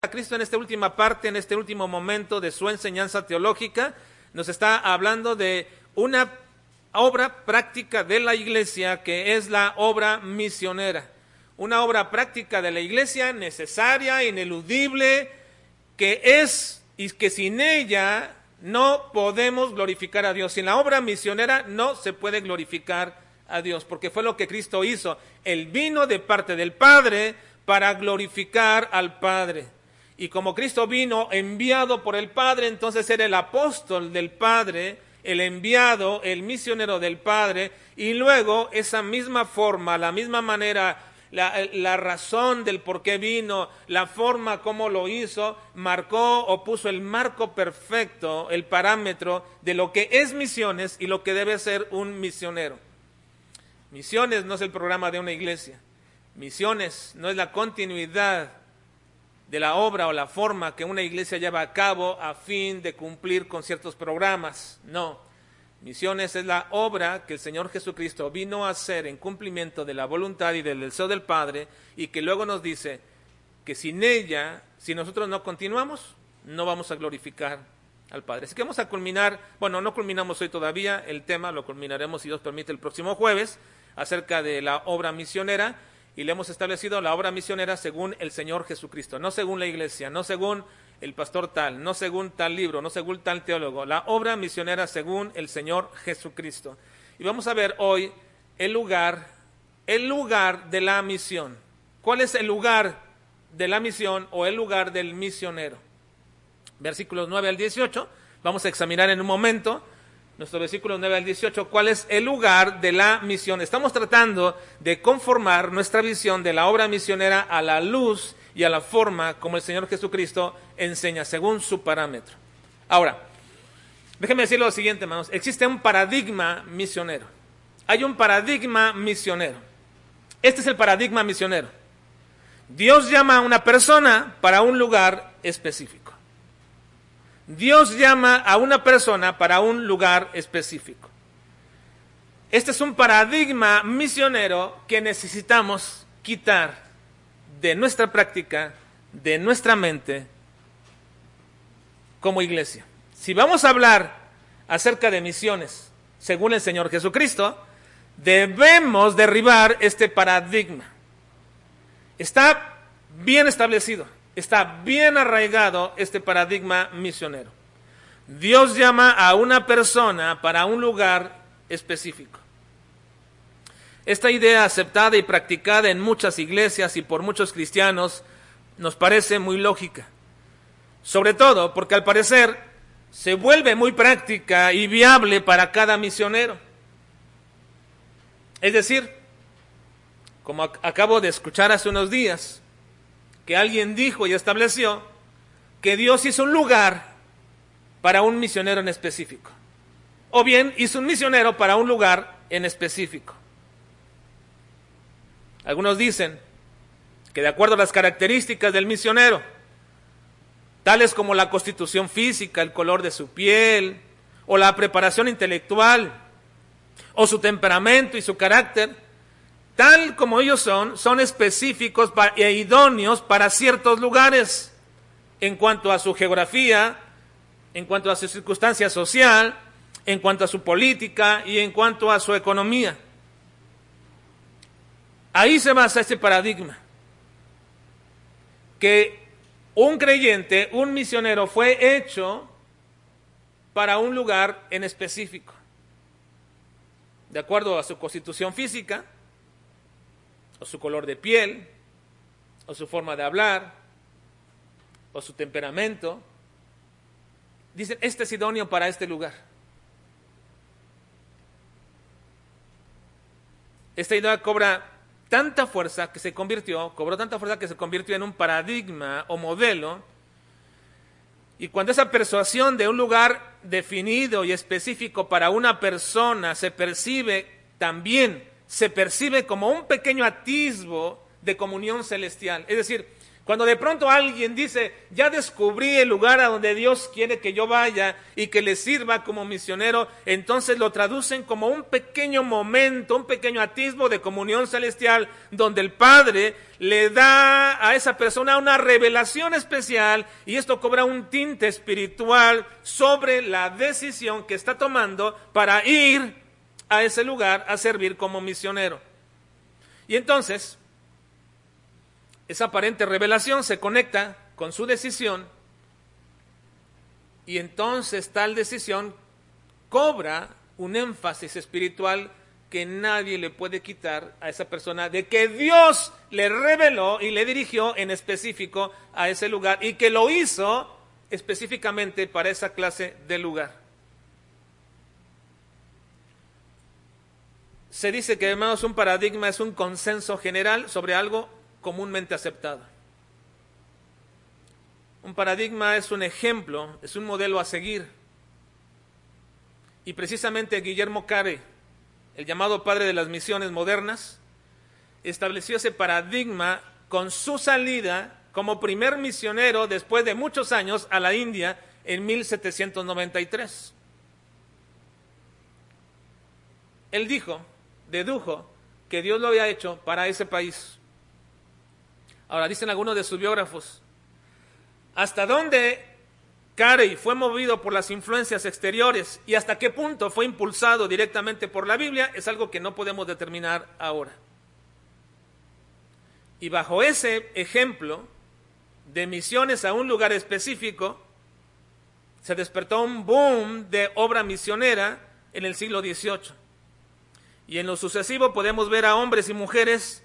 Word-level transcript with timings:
a 0.00 0.10
Cristo 0.10 0.36
en 0.36 0.42
esta 0.42 0.56
última 0.56 0.94
parte, 0.94 1.26
en 1.26 1.34
este 1.34 1.56
último 1.56 1.88
momento 1.88 2.40
de 2.40 2.52
su 2.52 2.68
enseñanza 2.68 3.26
teológica, 3.26 3.96
nos 4.32 4.48
está 4.48 4.78
hablando 4.78 5.34
de 5.34 5.66
una 5.96 6.30
obra 6.92 7.44
práctica 7.44 8.04
de 8.04 8.20
la 8.20 8.36
iglesia 8.36 9.02
que 9.02 9.34
es 9.34 9.50
la 9.50 9.74
obra 9.76 10.18
misionera. 10.18 11.10
Una 11.56 11.82
obra 11.82 12.12
práctica 12.12 12.62
de 12.62 12.70
la 12.70 12.78
iglesia 12.78 13.32
necesaria, 13.32 14.22
ineludible, 14.22 15.32
que 15.96 16.20
es 16.22 16.80
y 16.96 17.10
que 17.10 17.28
sin 17.28 17.60
ella 17.60 18.36
no 18.60 19.10
podemos 19.12 19.74
glorificar 19.74 20.26
a 20.26 20.32
Dios. 20.32 20.52
Sin 20.52 20.66
la 20.66 20.76
obra 20.76 21.00
misionera 21.00 21.64
no 21.66 21.96
se 21.96 22.12
puede 22.12 22.40
glorificar 22.40 23.20
a 23.48 23.62
Dios, 23.62 23.84
porque 23.84 24.10
fue 24.10 24.22
lo 24.22 24.36
que 24.36 24.46
Cristo 24.46 24.84
hizo. 24.84 25.18
Él 25.42 25.66
vino 25.66 26.06
de 26.06 26.20
parte 26.20 26.54
del 26.54 26.72
Padre 26.72 27.34
para 27.64 27.94
glorificar 27.94 28.88
al 28.92 29.18
Padre. 29.18 29.77
Y 30.20 30.28
como 30.28 30.52
Cristo 30.52 30.88
vino 30.88 31.28
enviado 31.30 32.02
por 32.02 32.16
el 32.16 32.28
Padre, 32.28 32.66
entonces 32.66 33.08
era 33.08 33.24
el 33.24 33.34
apóstol 33.34 34.12
del 34.12 34.30
Padre, 34.30 34.98
el 35.22 35.40
enviado, 35.40 36.20
el 36.24 36.42
misionero 36.42 36.98
del 36.98 37.18
Padre, 37.18 37.70
y 37.96 38.14
luego 38.14 38.68
esa 38.72 39.00
misma 39.00 39.44
forma, 39.44 39.96
la 39.96 40.10
misma 40.10 40.42
manera, 40.42 40.98
la, 41.30 41.96
razón 41.96 42.64
del 42.64 42.80
por 42.80 43.02
qué 43.02 43.16
vino, 43.18 43.68
la 43.86 44.08
forma 44.08 44.60
como 44.60 44.88
lo 44.88 45.06
hizo, 45.06 45.56
marcó 45.76 46.40
o 46.46 46.64
puso 46.64 46.88
el 46.88 47.00
marco 47.00 47.54
perfecto, 47.54 48.50
el 48.50 48.64
parámetro 48.64 49.44
de 49.62 49.74
lo 49.74 49.92
que 49.92 50.08
es 50.10 50.32
misiones 50.32 50.96
y 50.98 51.06
lo 51.06 51.22
que 51.22 51.32
debe 51.32 51.60
ser 51.60 51.86
un 51.92 52.18
misionero. 52.18 52.76
Misiones 53.92 54.44
no 54.44 54.56
es 54.56 54.62
el 54.62 54.72
programa 54.72 55.12
de 55.12 55.20
una 55.20 55.30
iglesia. 55.30 55.80
Misiones 56.34 57.12
no 57.14 57.30
es 57.30 57.36
la 57.36 57.52
continuidad 57.52 58.58
de 59.48 59.60
la 59.60 59.76
obra 59.76 60.06
o 60.06 60.12
la 60.12 60.26
forma 60.26 60.76
que 60.76 60.84
una 60.84 61.02
iglesia 61.02 61.38
lleva 61.38 61.60
a 61.60 61.72
cabo 61.72 62.20
a 62.20 62.34
fin 62.34 62.82
de 62.82 62.94
cumplir 62.94 63.48
con 63.48 63.62
ciertos 63.62 63.94
programas. 63.94 64.78
No. 64.84 65.18
Misiones 65.80 66.36
es 66.36 66.44
la 66.44 66.66
obra 66.70 67.24
que 67.24 67.34
el 67.34 67.38
Señor 67.38 67.70
Jesucristo 67.70 68.30
vino 68.30 68.66
a 68.66 68.70
hacer 68.70 69.06
en 69.06 69.16
cumplimiento 69.16 69.84
de 69.84 69.94
la 69.94 70.06
voluntad 70.06 70.52
y 70.54 70.62
del 70.62 70.80
deseo 70.80 71.08
del 71.08 71.22
Padre 71.22 71.68
y 71.96 72.08
que 72.08 72.20
luego 72.20 72.44
nos 72.44 72.62
dice 72.62 73.00
que 73.64 73.74
sin 73.74 74.02
ella, 74.02 74.62
si 74.76 74.94
nosotros 74.94 75.28
no 75.28 75.42
continuamos, 75.42 76.14
no 76.44 76.66
vamos 76.66 76.90
a 76.90 76.96
glorificar 76.96 77.60
al 78.10 78.24
Padre. 78.24 78.46
Así 78.46 78.54
que 78.54 78.62
vamos 78.62 78.78
a 78.78 78.88
culminar, 78.88 79.38
bueno, 79.60 79.80
no 79.80 79.94
culminamos 79.94 80.40
hoy 80.42 80.48
todavía 80.48 81.02
el 81.06 81.22
tema, 81.22 81.52
lo 81.52 81.64
culminaremos 81.64 82.22
si 82.22 82.28
Dios 82.28 82.40
permite 82.40 82.72
el 82.72 82.78
próximo 82.78 83.14
jueves, 83.14 83.58
acerca 83.96 84.42
de 84.42 84.62
la 84.62 84.82
obra 84.86 85.12
misionera 85.12 85.76
y 86.18 86.24
le 86.24 86.32
hemos 86.32 86.48
establecido 86.48 87.00
la 87.00 87.14
obra 87.14 87.30
misionera 87.30 87.76
según 87.76 88.16
el 88.18 88.32
Señor 88.32 88.66
Jesucristo, 88.66 89.20
no 89.20 89.30
según 89.30 89.60
la 89.60 89.66
iglesia, 89.66 90.10
no 90.10 90.24
según 90.24 90.64
el 91.00 91.14
pastor 91.14 91.46
tal, 91.46 91.80
no 91.80 91.94
según 91.94 92.32
tal 92.32 92.56
libro, 92.56 92.82
no 92.82 92.90
según 92.90 93.20
tal 93.20 93.44
teólogo, 93.44 93.86
la 93.86 94.02
obra 94.06 94.34
misionera 94.34 94.88
según 94.88 95.30
el 95.36 95.48
Señor 95.48 95.92
Jesucristo. 96.02 96.76
Y 97.20 97.22
vamos 97.22 97.46
a 97.46 97.54
ver 97.54 97.76
hoy 97.78 98.10
el 98.58 98.72
lugar, 98.72 99.28
el 99.86 100.08
lugar 100.08 100.70
de 100.70 100.80
la 100.80 101.00
misión. 101.02 101.56
¿Cuál 102.02 102.20
es 102.20 102.34
el 102.34 102.46
lugar 102.46 102.98
de 103.52 103.68
la 103.68 103.78
misión 103.78 104.26
o 104.32 104.44
el 104.44 104.56
lugar 104.56 104.90
del 104.90 105.14
misionero? 105.14 105.78
Versículos 106.80 107.28
9 107.28 107.48
al 107.48 107.56
18, 107.56 108.08
vamos 108.42 108.64
a 108.64 108.68
examinar 108.68 109.08
en 109.08 109.20
un 109.20 109.26
momento 109.28 109.84
nuestro 110.38 110.60
versículo 110.60 110.96
9 110.98 111.16
al 111.16 111.24
18, 111.24 111.68
cuál 111.68 111.88
es 111.88 112.06
el 112.08 112.24
lugar 112.24 112.80
de 112.80 112.92
la 112.92 113.18
misión. 113.22 113.60
Estamos 113.60 113.92
tratando 113.92 114.56
de 114.78 115.02
conformar 115.02 115.72
nuestra 115.72 116.00
visión 116.00 116.44
de 116.44 116.52
la 116.52 116.68
obra 116.68 116.86
misionera 116.86 117.40
a 117.40 117.60
la 117.60 117.80
luz 117.80 118.36
y 118.54 118.62
a 118.62 118.68
la 118.68 118.80
forma 118.80 119.34
como 119.34 119.56
el 119.56 119.62
Señor 119.62 119.88
Jesucristo 119.88 120.56
enseña, 120.76 121.24
según 121.24 121.60
su 121.60 121.82
parámetro. 121.82 122.36
Ahora, 122.88 123.18
déjenme 124.20 124.44
decir 124.44 124.60
lo 124.60 124.70
siguiente, 124.70 125.04
hermanos. 125.04 125.28
Existe 125.32 125.66
un 125.66 125.80
paradigma 125.80 126.62
misionero. 126.68 127.26
Hay 127.88 128.04
un 128.04 128.16
paradigma 128.16 128.92
misionero. 128.92 129.56
Este 130.40 130.60
es 130.60 130.66
el 130.68 130.76
paradigma 130.76 131.24
misionero. 131.24 131.68
Dios 132.68 133.10
llama 133.10 133.38
a 133.38 133.40
una 133.40 133.64
persona 133.64 134.36
para 134.40 134.62
un 134.62 134.78
lugar 134.78 135.32
específico. 135.42 136.12
Dios 137.48 137.96
llama 137.96 138.36
a 138.36 138.58
una 138.58 138.84
persona 138.84 139.38
para 139.38 139.60
un 139.60 139.86
lugar 139.86 140.28
específico. 140.34 141.08
Este 142.50 142.72
es 142.72 142.80
un 142.82 142.94
paradigma 142.94 143.82
misionero 143.82 144.76
que 144.86 145.00
necesitamos 145.00 146.06
quitar 146.22 146.74
de 147.62 147.74
nuestra 147.74 148.12
práctica, 148.12 148.74
de 149.12 149.38
nuestra 149.38 149.76
mente, 149.76 150.26
como 152.20 152.42
iglesia. 152.42 152.84
Si 153.14 153.32
vamos 153.32 153.64
a 153.64 153.70
hablar 153.70 154.12
acerca 154.68 155.10
de 155.10 155.22
misiones, 155.22 155.90
según 156.18 156.52
el 156.52 156.60
Señor 156.60 156.90
Jesucristo, 156.90 157.58
debemos 158.18 159.16
derribar 159.16 159.78
este 159.80 160.10
paradigma. 160.10 160.84
Está 162.18 162.74
bien 163.24 163.46
establecido 163.46 164.17
está 164.38 164.80
bien 164.84 165.18
arraigado 165.18 165.92
este 165.96 166.20
paradigma 166.20 166.90
misionero. 166.92 167.50
Dios 168.26 168.76
llama 168.76 169.10
a 169.10 169.34
una 169.34 169.66
persona 169.66 170.40
para 170.40 170.66
un 170.66 170.80
lugar 170.80 171.38
específico. 171.68 172.38
Esta 174.06 174.30
idea 174.30 174.64
aceptada 174.64 175.16
y 175.16 175.22
practicada 175.22 175.90
en 175.90 176.00
muchas 176.00 176.38
iglesias 176.38 176.96
y 176.96 177.02
por 177.02 177.22
muchos 177.22 177.52
cristianos 177.52 178.22
nos 178.76 178.96
parece 178.96 179.38
muy 179.38 179.58
lógica. 179.58 180.06
Sobre 181.02 181.34
todo 181.34 181.74
porque 181.74 181.94
al 181.94 182.04
parecer 182.04 182.58
se 183.10 183.34
vuelve 183.34 183.74
muy 183.74 183.92
práctica 183.92 184.72
y 184.72 184.86
viable 184.86 185.40
para 185.40 185.72
cada 185.72 185.96
misionero. 185.96 186.58
Es 188.60 188.72
decir, 188.72 189.10
como 190.42 190.62
acabo 190.62 191.20
de 191.20 191.28
escuchar 191.28 191.72
hace 191.72 191.88
unos 191.88 192.10
días, 192.10 192.60
que 193.48 193.56
alguien 193.56 193.94
dijo 193.94 194.26
y 194.26 194.34
estableció 194.34 195.02
que 195.80 195.96
Dios 195.96 196.26
hizo 196.26 196.42
un 196.42 196.52
lugar 196.52 197.14
para 198.02 198.20
un 198.20 198.38
misionero 198.38 198.82
en 198.82 198.88
específico. 198.88 199.50
O 200.28 200.44
bien 200.44 200.74
hizo 200.76 200.98
un 200.98 201.06
misionero 201.06 201.56
para 201.56 201.76
un 201.76 201.88
lugar 201.88 202.36
en 202.50 202.66
específico. 202.66 203.32
Algunos 205.64 205.96
dicen 205.96 206.38
que 207.32 207.40
de 207.40 207.48
acuerdo 207.48 207.74
a 207.74 207.78
las 207.78 207.90
características 207.90 208.70
del 208.74 208.84
misionero, 208.84 209.40
tales 210.82 211.14
como 211.14 211.32
la 211.32 211.48
constitución 211.48 212.10
física, 212.10 212.60
el 212.60 212.74
color 212.74 213.00
de 213.00 213.10
su 213.10 213.28
piel, 213.28 213.98
o 214.44 214.58
la 214.58 214.76
preparación 214.76 215.26
intelectual, 215.26 216.12
o 217.14 217.26
su 217.26 217.38
temperamento 217.38 218.18
y 218.18 218.20
su 218.20 218.36
carácter, 218.36 218.94
tal 219.78 220.16
como 220.16 220.40
ellos 220.40 220.60
son, 220.60 220.98
son 220.98 221.20
específicos 221.20 222.12
e 222.34 222.50
idóneos 222.50 223.22
para 223.22 223.48
ciertos 223.48 224.00
lugares 224.00 224.72
en 225.40 225.54
cuanto 225.54 225.92
a 225.92 226.00
su 226.00 226.14
geografía, 226.14 226.98
en 227.74 227.84
cuanto 227.84 228.10
a 228.10 228.16
su 228.16 228.26
circunstancia 228.26 228.90
social, 228.90 229.56
en 230.04 230.18
cuanto 230.18 230.42
a 230.42 230.48
su 230.48 230.62
política 230.62 231.44
y 231.46 231.58
en 231.58 231.70
cuanto 231.70 232.10
a 232.10 232.18
su 232.18 232.34
economía. 232.34 232.98
Ahí 235.32 235.60
se 235.60 235.72
basa 235.72 236.00
este 236.00 236.16
paradigma, 236.16 236.76
que 238.80 239.28
un 239.76 239.96
creyente, 239.96 240.70
un 240.72 240.92
misionero 240.92 241.46
fue 241.46 241.96
hecho 241.96 242.50
para 243.72 243.98
un 243.98 244.12
lugar 244.12 244.66
en 244.70 244.82
específico, 244.82 245.54
de 247.30 247.38
acuerdo 247.38 247.78
a 247.78 247.84
su 247.84 247.96
constitución 247.96 248.52
física, 248.52 249.04
o 250.60 250.64
su 250.64 250.78
color 250.78 251.06
de 251.06 251.16
piel, 251.16 251.68
o 252.66 252.74
su 252.74 252.86
forma 252.86 253.16
de 253.16 253.22
hablar, 253.22 253.74
o 255.12 255.22
su 255.22 255.32
temperamento. 255.32 256.20
Dicen, 257.74 257.98
este 258.00 258.24
es 258.24 258.32
idóneo 258.32 258.68
para 258.68 258.88
este 258.88 259.06
lugar. 259.06 259.32
Esta 263.96 264.16
idea 264.16 264.40
cobra 264.42 264.92
tanta 265.28 265.66
fuerza 265.66 266.12
que 266.12 266.18
se 266.18 266.32
convirtió, 266.32 266.94
cobró 266.94 267.16
tanta 267.16 267.38
fuerza 267.38 267.58
que 267.58 267.68
se 267.68 267.76
convirtió 267.76 268.16
en 268.16 268.22
un 268.22 268.32
paradigma 268.32 269.24
o 269.28 269.36
modelo. 269.36 270.02
Y 271.58 271.68
cuando 271.68 271.92
esa 271.92 272.10
persuasión 272.10 272.76
de 272.76 272.88
un 272.88 272.96
lugar 272.96 273.56
definido 273.62 274.44
y 274.44 274.52
específico 274.52 275.28
para 275.28 275.50
una 275.50 275.80
persona 275.80 276.54
se 276.54 276.70
percibe 276.70 277.50
también 277.78 278.48
se 278.68 278.90
percibe 278.90 279.46
como 279.46 279.70
un 279.70 279.88
pequeño 279.88 280.24
atisbo 280.24 281.26
de 281.42 281.56
comunión 281.56 282.04
celestial. 282.04 282.64
Es 282.68 282.76
decir, 282.76 283.06
Cuando 283.48 283.64
de 283.64 283.76
pronto 283.76 284.10
alguien 284.10 284.54
dice, 284.54 284.92
ya 285.10 285.30
descubrí 285.30 285.96
el 285.96 286.06
lugar 286.06 286.38
a 286.38 286.48
donde 286.48 286.74
Dios 286.74 287.10
quiere 287.14 287.40
que 287.40 287.54
yo 287.54 287.66
vaya 287.66 288.14
y 288.36 288.48
que 288.48 288.60
le 288.60 288.76
sirva 288.76 289.24
como 289.24 289.46
misionero, 289.46 290.06
entonces 290.26 290.78
lo 290.78 290.92
traducen 290.92 291.44
como 291.44 291.68
un 291.68 291.84
pequeño 291.84 292.42
momento, 292.42 293.16
un 293.16 293.24
pequeño 293.24 293.62
atisbo 293.62 294.10
de 294.10 294.20
comunión 294.20 294.66
celestial, 294.66 295.30
donde 295.50 295.80
el 295.80 295.92
Padre 295.92 296.56
le 296.78 297.08
da 297.08 297.88
a 297.88 297.94
esa 297.94 298.18
persona 298.18 298.58
una 298.58 298.76
revelación 298.76 299.54
especial 299.54 300.26
y 300.44 300.56
esto 300.56 300.78
cobra 300.78 301.06
un 301.06 301.30
tinte 301.30 301.68
espiritual 301.68 302.66
sobre 302.82 303.40
la 303.40 303.70
decisión 303.70 304.46
que 304.46 304.56
está 304.56 304.76
tomando 304.76 305.34
para 305.54 305.86
ir 305.86 306.47
a 306.88 307.02
ese 307.02 307.24
lugar 307.24 307.64
a 307.68 307.76
servir 307.76 308.16
como 308.16 308.40
misionero. 308.40 309.00
Y 310.06 310.16
entonces, 310.16 310.78
esa 312.48 312.66
aparente 312.66 313.04
revelación 313.04 313.62
se 313.62 313.78
conecta 313.78 314.36
con 314.56 314.72
su 314.72 314.86
decisión 314.86 315.46
y 317.48 317.56
entonces 317.56 318.28
tal 318.28 318.54
decisión 318.54 319.14
cobra 319.88 320.50
un 320.76 320.96
énfasis 320.96 321.56
espiritual 321.56 322.30
que 322.68 322.84
nadie 322.84 323.38
le 323.38 323.48
puede 323.48 323.80
quitar 323.80 324.34
a 324.40 324.50
esa 324.50 324.66
persona 324.66 325.08
de 325.08 325.26
que 325.26 325.48
Dios 325.48 326.12
le 326.30 326.50
reveló 326.50 327.22
y 327.22 327.30
le 327.30 327.46
dirigió 327.46 327.96
en 327.96 328.10
específico 328.10 328.92
a 329.14 329.30
ese 329.30 329.48
lugar 329.48 329.78
y 329.82 329.94
que 329.94 330.10
lo 330.10 330.28
hizo 330.28 330.94
específicamente 331.30 332.26
para 332.26 332.50
esa 332.50 332.74
clase 332.74 333.16
de 333.26 333.38
lugar. 333.38 333.87
Se 337.98 338.12
dice 338.12 338.38
que, 338.38 338.48
hermanos, 338.48 338.84
un 338.84 338.94
paradigma 338.94 339.48
es 339.48 339.58
un 339.58 339.72
consenso 339.72 340.38
general 340.38 340.88
sobre 340.88 341.16
algo 341.16 341.48
comúnmente 341.80 342.32
aceptada. 342.32 342.88
Un 345.24 345.34
paradigma 345.34 345.96
es 345.96 346.12
un 346.12 346.22
ejemplo, 346.22 346.96
es 347.02 347.16
un 347.16 347.24
modelo 347.24 347.58
a 347.58 347.64
seguir. 347.64 348.06
Y 350.04 350.12
precisamente 350.12 350.80
Guillermo 350.80 351.26
Carey, 351.26 351.58
el 352.36 352.46
llamado 352.46 352.84
padre 352.84 353.04
de 353.04 353.14
las 353.14 353.26
misiones 353.26 353.72
modernas, 353.72 354.38
estableció 355.24 355.76
ese 355.76 355.90
paradigma 355.90 356.80
con 357.08 357.32
su 357.32 357.58
salida 357.58 358.42
como 358.52 358.78
primer 358.78 359.18
misionero 359.18 359.88
después 359.88 360.24
de 360.24 360.36
muchos 360.36 360.70
años 360.70 361.08
a 361.10 361.18
la 361.18 361.34
India 361.34 361.80
en 362.04 362.24
1793. 362.24 363.92
Él 367.10 367.26
dijo, 367.26 367.60
dedujo, 368.10 368.70
que 369.08 369.22
Dios 369.22 369.40
lo 369.40 369.48
había 369.48 369.68
hecho 369.68 369.98
para 370.04 370.28
ese 370.28 370.46
país. 370.46 370.98
Ahora 372.48 372.68
dicen 372.68 372.90
algunos 372.90 373.14
de 373.14 373.24
sus 373.24 373.38
biógrafos, 373.38 374.02
¿hasta 375.14 375.46
dónde 375.46 376.04
Carey 376.74 377.16
fue 377.16 377.34
movido 377.34 377.82
por 377.82 377.92
las 377.92 378.10
influencias 378.10 378.64
exteriores 378.64 379.40
y 379.46 379.54
hasta 379.54 379.78
qué 379.78 379.90
punto 379.90 380.30
fue 380.30 380.44
impulsado 380.44 381.08
directamente 381.08 381.68
por 381.68 381.86
la 381.86 381.96
Biblia? 381.96 382.30
Es 382.34 382.48
algo 382.48 382.70
que 382.70 382.80
no 382.80 382.94
podemos 382.94 383.26
determinar 383.26 383.86
ahora. 383.98 384.32
Y 386.60 386.68
bajo 386.68 387.02
ese 387.02 387.50
ejemplo 387.54 388.26
de 389.12 389.26
misiones 389.26 389.84
a 389.84 389.92
un 389.92 390.08
lugar 390.08 390.32
específico, 390.32 391.20
se 392.42 392.54
despertó 392.54 393.02
un 393.02 393.26
boom 393.26 393.90
de 393.90 394.10
obra 394.14 394.42
misionera 394.42 395.20
en 395.52 395.64
el 395.64 395.74
siglo 395.74 396.00
XVIII. 396.00 396.57
Y 397.68 397.78
en 397.78 397.86
lo 397.86 397.96
sucesivo 397.96 398.54
podemos 398.54 398.88
ver 398.88 399.04
a 399.04 399.14
hombres 399.14 399.50
y 399.50 399.54
mujeres 399.54 400.22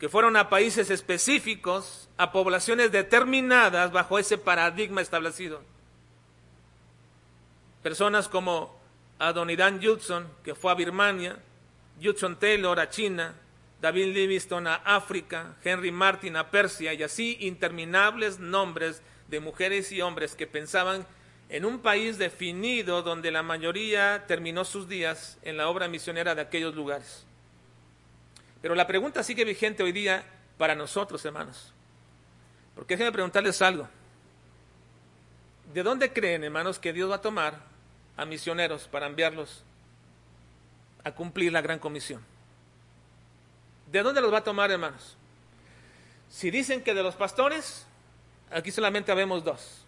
que 0.00 0.08
fueron 0.08 0.36
a 0.36 0.48
países 0.48 0.90
específicos, 0.90 2.08
a 2.16 2.32
poblaciones 2.32 2.90
determinadas 2.90 3.92
bajo 3.92 4.18
ese 4.18 4.38
paradigma 4.38 5.02
establecido. 5.02 5.60
Personas 7.82 8.26
como 8.26 8.74
Adoniran 9.18 9.82
Judson, 9.82 10.26
que 10.42 10.54
fue 10.54 10.72
a 10.72 10.74
Birmania, 10.74 11.38
Judson 12.02 12.36
Taylor 12.36 12.80
a 12.80 12.88
China, 12.88 13.34
David 13.80 14.14
Livingstone 14.14 14.70
a 14.70 14.74
África, 14.76 15.56
Henry 15.62 15.92
Martin 15.92 16.36
a 16.36 16.50
Persia 16.50 16.94
y 16.94 17.02
así 17.02 17.36
interminables 17.40 18.38
nombres 18.38 19.02
de 19.28 19.40
mujeres 19.40 19.92
y 19.92 20.00
hombres 20.00 20.34
que 20.34 20.46
pensaban 20.46 21.06
en 21.52 21.66
un 21.66 21.80
país 21.80 22.16
definido 22.16 23.02
donde 23.02 23.30
la 23.30 23.42
mayoría 23.42 24.24
terminó 24.26 24.64
sus 24.64 24.88
días 24.88 25.36
en 25.42 25.58
la 25.58 25.68
obra 25.68 25.86
misionera 25.86 26.34
de 26.34 26.40
aquellos 26.40 26.74
lugares. 26.74 27.26
Pero 28.62 28.74
la 28.74 28.86
pregunta 28.86 29.22
sigue 29.22 29.44
vigente 29.44 29.82
hoy 29.82 29.92
día 29.92 30.24
para 30.56 30.74
nosotros, 30.74 31.22
hermanos. 31.26 31.74
Porque 32.74 32.94
déjenme 32.94 33.12
preguntarles 33.12 33.60
algo. 33.60 33.86
¿De 35.74 35.82
dónde 35.82 36.10
creen, 36.10 36.42
hermanos, 36.42 36.78
que 36.78 36.94
Dios 36.94 37.10
va 37.10 37.16
a 37.16 37.20
tomar 37.20 37.60
a 38.16 38.24
misioneros 38.24 38.88
para 38.88 39.06
enviarlos 39.06 39.62
a 41.04 41.12
cumplir 41.12 41.52
la 41.52 41.60
gran 41.60 41.78
comisión? 41.78 42.24
¿De 43.90 44.02
dónde 44.02 44.22
los 44.22 44.32
va 44.32 44.38
a 44.38 44.44
tomar, 44.44 44.70
hermanos? 44.70 45.18
Si 46.30 46.50
dicen 46.50 46.82
que 46.82 46.94
de 46.94 47.02
los 47.02 47.14
pastores, 47.14 47.84
aquí 48.50 48.70
solamente 48.70 49.12
habemos 49.12 49.44
dos. 49.44 49.81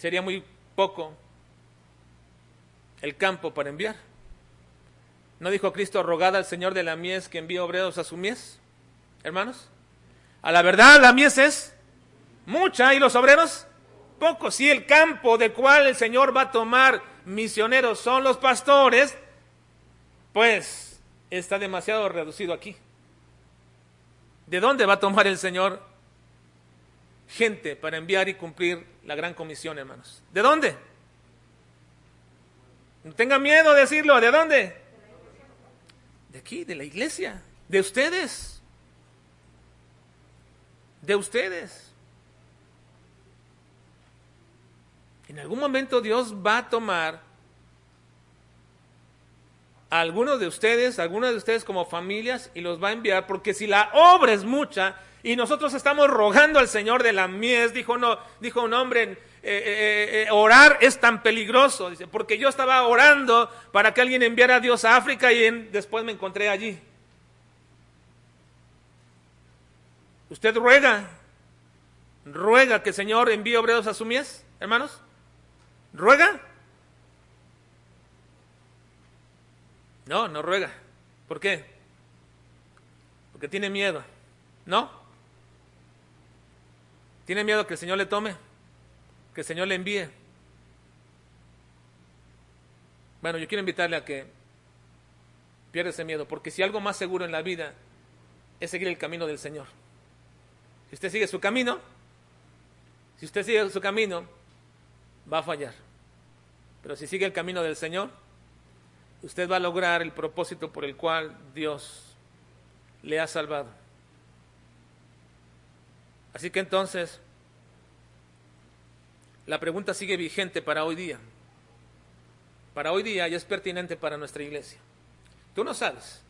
Sería 0.00 0.22
muy 0.22 0.42
poco 0.74 1.12
el 3.02 3.18
campo 3.18 3.52
para 3.52 3.68
enviar. 3.68 3.96
¿No 5.40 5.50
dijo 5.50 5.74
Cristo, 5.74 6.02
rogada 6.02 6.38
al 6.38 6.46
Señor 6.46 6.72
de 6.72 6.82
la 6.82 6.96
mies 6.96 7.28
que 7.28 7.36
envíe 7.36 7.58
obreros 7.58 7.98
a 7.98 8.04
su 8.04 8.16
mies? 8.16 8.58
Hermanos, 9.22 9.68
a 10.40 10.52
la 10.52 10.62
verdad 10.62 11.02
la 11.02 11.12
mies 11.12 11.36
es 11.36 11.74
mucha 12.46 12.94
y 12.94 12.98
los 12.98 13.14
obreros 13.14 13.66
pocos. 14.18 14.54
Si 14.54 14.70
el 14.70 14.86
campo 14.86 15.36
de 15.36 15.52
cual 15.52 15.86
el 15.86 15.96
Señor 15.96 16.34
va 16.34 16.42
a 16.42 16.50
tomar 16.50 17.02
misioneros 17.26 18.00
son 18.00 18.24
los 18.24 18.38
pastores, 18.38 19.18
pues 20.32 20.98
está 21.28 21.58
demasiado 21.58 22.08
reducido 22.08 22.54
aquí. 22.54 22.74
¿De 24.46 24.60
dónde 24.60 24.86
va 24.86 24.94
a 24.94 25.00
tomar 25.00 25.26
el 25.26 25.36
Señor 25.36 25.89
gente 27.30 27.76
para 27.76 27.96
enviar 27.96 28.28
y 28.28 28.34
cumplir 28.34 28.84
la 29.04 29.14
gran 29.14 29.34
comisión, 29.34 29.78
hermanos? 29.78 30.22
¿De 30.32 30.42
dónde? 30.42 30.76
No 33.04 33.14
tenga 33.14 33.38
miedo 33.38 33.72
de 33.72 33.80
decirlo, 33.80 34.20
¿de 34.20 34.30
dónde? 34.30 34.80
de 36.32 36.38
aquí, 36.38 36.64
de 36.64 36.74
la 36.74 36.84
iglesia, 36.84 37.42
de 37.68 37.80
ustedes, 37.80 38.62
de 41.02 41.16
ustedes. 41.16 41.92
En 45.28 45.38
algún 45.38 45.58
momento 45.58 46.00
Dios 46.00 46.34
va 46.34 46.58
a 46.58 46.68
tomar 46.68 47.20
a 49.88 50.00
algunos 50.00 50.38
de 50.38 50.46
ustedes, 50.46 50.98
a 50.98 51.02
algunos 51.02 51.30
de 51.30 51.36
ustedes 51.36 51.64
como 51.64 51.84
familias 51.84 52.50
y 52.54 52.60
los 52.60 52.82
va 52.82 52.88
a 52.88 52.92
enviar, 52.92 53.26
porque 53.26 53.54
si 53.54 53.66
la 53.66 53.90
obra 53.92 54.32
es 54.32 54.44
mucha 54.44 54.96
y 55.22 55.36
nosotros 55.36 55.74
estamos 55.74 56.08
rogando 56.08 56.58
al 56.58 56.68
Señor 56.68 57.02
de 57.02 57.12
la 57.12 57.28
mies, 57.28 57.74
dijo, 57.74 57.98
no, 57.98 58.18
dijo 58.40 58.62
un 58.62 58.72
hombre 58.72 59.02
eh, 59.02 59.16
eh, 59.42 60.22
eh, 60.26 60.30
orar 60.30 60.78
es 60.80 60.98
tan 61.00 61.22
peligroso, 61.22 61.90
dice, 61.90 62.06
porque 62.06 62.38
yo 62.38 62.48
estaba 62.48 62.82
orando 62.86 63.50
para 63.72 63.94
que 63.94 64.00
alguien 64.00 64.22
enviara 64.22 64.56
a 64.56 64.60
Dios 64.60 64.84
a 64.84 64.96
África 64.96 65.32
y 65.32 65.50
después 65.70 66.04
me 66.04 66.12
encontré 66.12 66.48
allí. 66.48 66.78
¿Usted 70.28 70.54
ruega? 70.56 71.10
¿Ruega 72.24 72.82
que 72.82 72.90
el 72.90 72.94
Señor 72.94 73.30
envíe 73.30 73.56
obreros 73.56 73.86
a 73.86 73.94
su 73.94 74.04
mies, 74.04 74.44
hermanos? 74.60 75.00
¿Ruega? 75.92 76.40
No, 80.06 80.28
no 80.28 80.42
ruega. 80.42 80.70
¿Por 81.28 81.40
qué? 81.40 81.64
Porque 83.32 83.48
tiene 83.48 83.70
miedo. 83.70 84.04
¿No? 84.66 84.99
¿Tiene 87.30 87.44
miedo 87.44 87.64
que 87.64 87.74
el 87.74 87.78
Señor 87.78 87.96
le 87.96 88.06
tome? 88.06 88.34
que 89.32 89.42
el 89.42 89.46
Señor 89.46 89.68
le 89.68 89.76
envíe. 89.76 90.08
Bueno, 93.22 93.38
yo 93.38 93.46
quiero 93.46 93.60
invitarle 93.60 93.94
a 93.94 94.04
que 94.04 94.26
pierda 95.70 95.90
ese 95.90 96.02
miedo, 96.02 96.26
porque 96.26 96.50
si 96.50 96.64
algo 96.64 96.80
más 96.80 96.96
seguro 96.96 97.24
en 97.24 97.30
la 97.30 97.40
vida 97.40 97.72
es 98.58 98.72
seguir 98.72 98.88
el 98.88 98.98
camino 98.98 99.28
del 99.28 99.38
Señor. 99.38 99.68
Si 100.88 100.96
usted 100.96 101.08
sigue 101.08 101.28
su 101.28 101.38
camino, 101.38 101.78
si 103.18 103.26
usted 103.26 103.44
sigue 103.44 103.70
su 103.70 103.80
camino, 103.80 104.24
va 105.32 105.38
a 105.38 105.44
fallar. 105.44 105.74
Pero 106.82 106.96
si 106.96 107.06
sigue 107.06 107.26
el 107.26 107.32
camino 107.32 107.62
del 107.62 107.76
Señor, 107.76 108.10
usted 109.22 109.48
va 109.48 109.54
a 109.54 109.60
lograr 109.60 110.02
el 110.02 110.10
propósito 110.10 110.72
por 110.72 110.84
el 110.84 110.96
cual 110.96 111.38
Dios 111.54 112.16
le 113.04 113.20
ha 113.20 113.28
salvado. 113.28 113.68
Así 116.32 116.50
que 116.50 116.60
entonces, 116.60 117.20
la 119.46 119.58
pregunta 119.58 119.94
sigue 119.94 120.16
vigente 120.16 120.62
para 120.62 120.84
hoy 120.84 120.94
día. 120.94 121.18
Para 122.74 122.92
hoy 122.92 123.02
día 123.02 123.28
y 123.28 123.34
es 123.34 123.44
pertinente 123.44 123.96
para 123.96 124.16
nuestra 124.16 124.42
iglesia. 124.42 124.78
Tú 125.54 125.64
no 125.64 125.74
sabes 125.74 126.22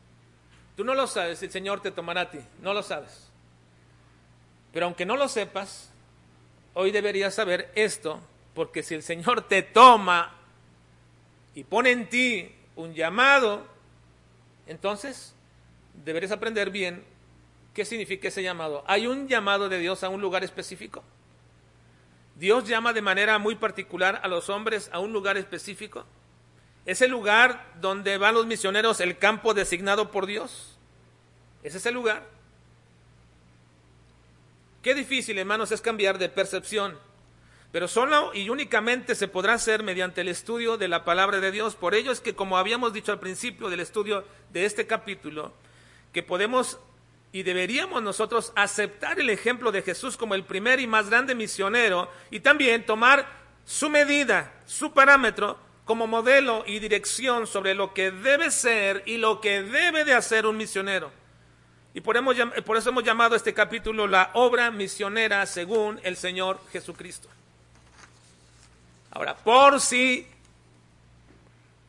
Tú 0.80 0.84
no 0.86 0.94
lo 0.94 1.06
sabes, 1.06 1.42
el 1.42 1.50
Señor 1.50 1.82
te 1.82 1.90
tomará 1.90 2.22
a 2.22 2.30
ti, 2.30 2.38
no 2.62 2.72
lo 2.72 2.82
sabes. 2.82 3.28
Pero 4.72 4.86
aunque 4.86 5.04
no 5.04 5.18
lo 5.18 5.28
sepas, 5.28 5.90
hoy 6.72 6.90
deberías 6.90 7.34
saber 7.34 7.70
esto, 7.74 8.18
porque 8.54 8.82
si 8.82 8.94
el 8.94 9.02
Señor 9.02 9.46
te 9.46 9.62
toma 9.62 10.32
y 11.54 11.64
pone 11.64 11.90
en 11.90 12.08
ti 12.08 12.54
un 12.76 12.94
llamado, 12.94 13.66
entonces 14.66 15.34
deberías 16.02 16.32
aprender 16.32 16.70
bien 16.70 17.04
qué 17.74 17.84
significa 17.84 18.28
ese 18.28 18.42
llamado. 18.42 18.84
¿Hay 18.86 19.06
un 19.06 19.28
llamado 19.28 19.68
de 19.68 19.78
Dios 19.78 20.02
a 20.04 20.08
un 20.08 20.20
lugar 20.20 20.44
específico? 20.44 21.02
Dios 22.36 22.66
llama 22.66 22.92
de 22.92 23.02
manera 23.02 23.38
muy 23.38 23.54
particular 23.54 24.20
a 24.22 24.28
los 24.28 24.48
hombres 24.48 24.88
a 24.92 24.98
un 24.98 25.12
lugar 25.12 25.36
específico. 25.36 26.04
¿Es 26.86 27.02
el 27.02 27.10
lugar 27.10 27.74
donde 27.80 28.16
van 28.16 28.34
los 28.34 28.46
misioneros 28.46 29.00
el 29.00 29.18
campo 29.18 29.52
designado 29.52 30.10
por 30.10 30.26
Dios? 30.26 30.78
¿Es 31.62 31.74
ese 31.74 31.92
lugar? 31.92 32.26
Qué 34.82 34.94
difícil, 34.94 35.38
hermanos, 35.38 35.72
es 35.72 35.82
cambiar 35.82 36.18
de 36.18 36.30
percepción. 36.30 36.98
Pero 37.72 37.86
solo 37.86 38.32
y 38.34 38.48
únicamente 38.48 39.14
se 39.14 39.28
podrá 39.28 39.54
hacer 39.54 39.82
mediante 39.82 40.22
el 40.22 40.28
estudio 40.28 40.78
de 40.78 40.88
la 40.88 41.04
palabra 41.04 41.38
de 41.40 41.52
Dios. 41.52 41.76
Por 41.76 41.94
ello 41.94 42.10
es 42.10 42.20
que, 42.20 42.34
como 42.34 42.56
habíamos 42.56 42.92
dicho 42.92 43.12
al 43.12 43.20
principio 43.20 43.68
del 43.68 43.80
estudio 43.80 44.24
de 44.52 44.64
este 44.64 44.86
capítulo, 44.86 45.52
que 46.12 46.22
podemos 46.22 46.78
y 47.32 47.42
deberíamos 47.42 48.02
nosotros 48.02 48.52
aceptar 48.56 49.20
el 49.20 49.30
ejemplo 49.30 49.70
de 49.70 49.82
Jesús 49.82 50.16
como 50.16 50.34
el 50.34 50.44
primer 50.44 50.80
y 50.80 50.86
más 50.86 51.08
grande 51.08 51.34
misionero 51.34 52.10
y 52.30 52.40
también 52.40 52.84
tomar 52.84 53.26
su 53.64 53.88
medida, 53.88 54.52
su 54.66 54.92
parámetro 54.92 55.58
como 55.84 56.06
modelo 56.06 56.64
y 56.66 56.80
dirección 56.80 57.46
sobre 57.46 57.74
lo 57.74 57.94
que 57.94 58.10
debe 58.10 58.50
ser 58.50 59.02
y 59.06 59.16
lo 59.16 59.40
que 59.40 59.62
debe 59.62 60.04
de 60.04 60.14
hacer 60.14 60.44
un 60.46 60.56
misionero. 60.56 61.12
Y 61.94 62.00
por, 62.00 62.16
por 62.64 62.76
eso 62.76 62.90
hemos 62.90 63.04
llamado 63.04 63.36
este 63.36 63.54
capítulo 63.54 64.06
la 64.06 64.30
obra 64.34 64.70
misionera 64.70 65.44
según 65.46 66.00
el 66.02 66.16
Señor 66.16 66.60
Jesucristo. 66.72 67.28
Ahora, 69.12 69.36
por 69.36 69.80
si, 69.80 70.26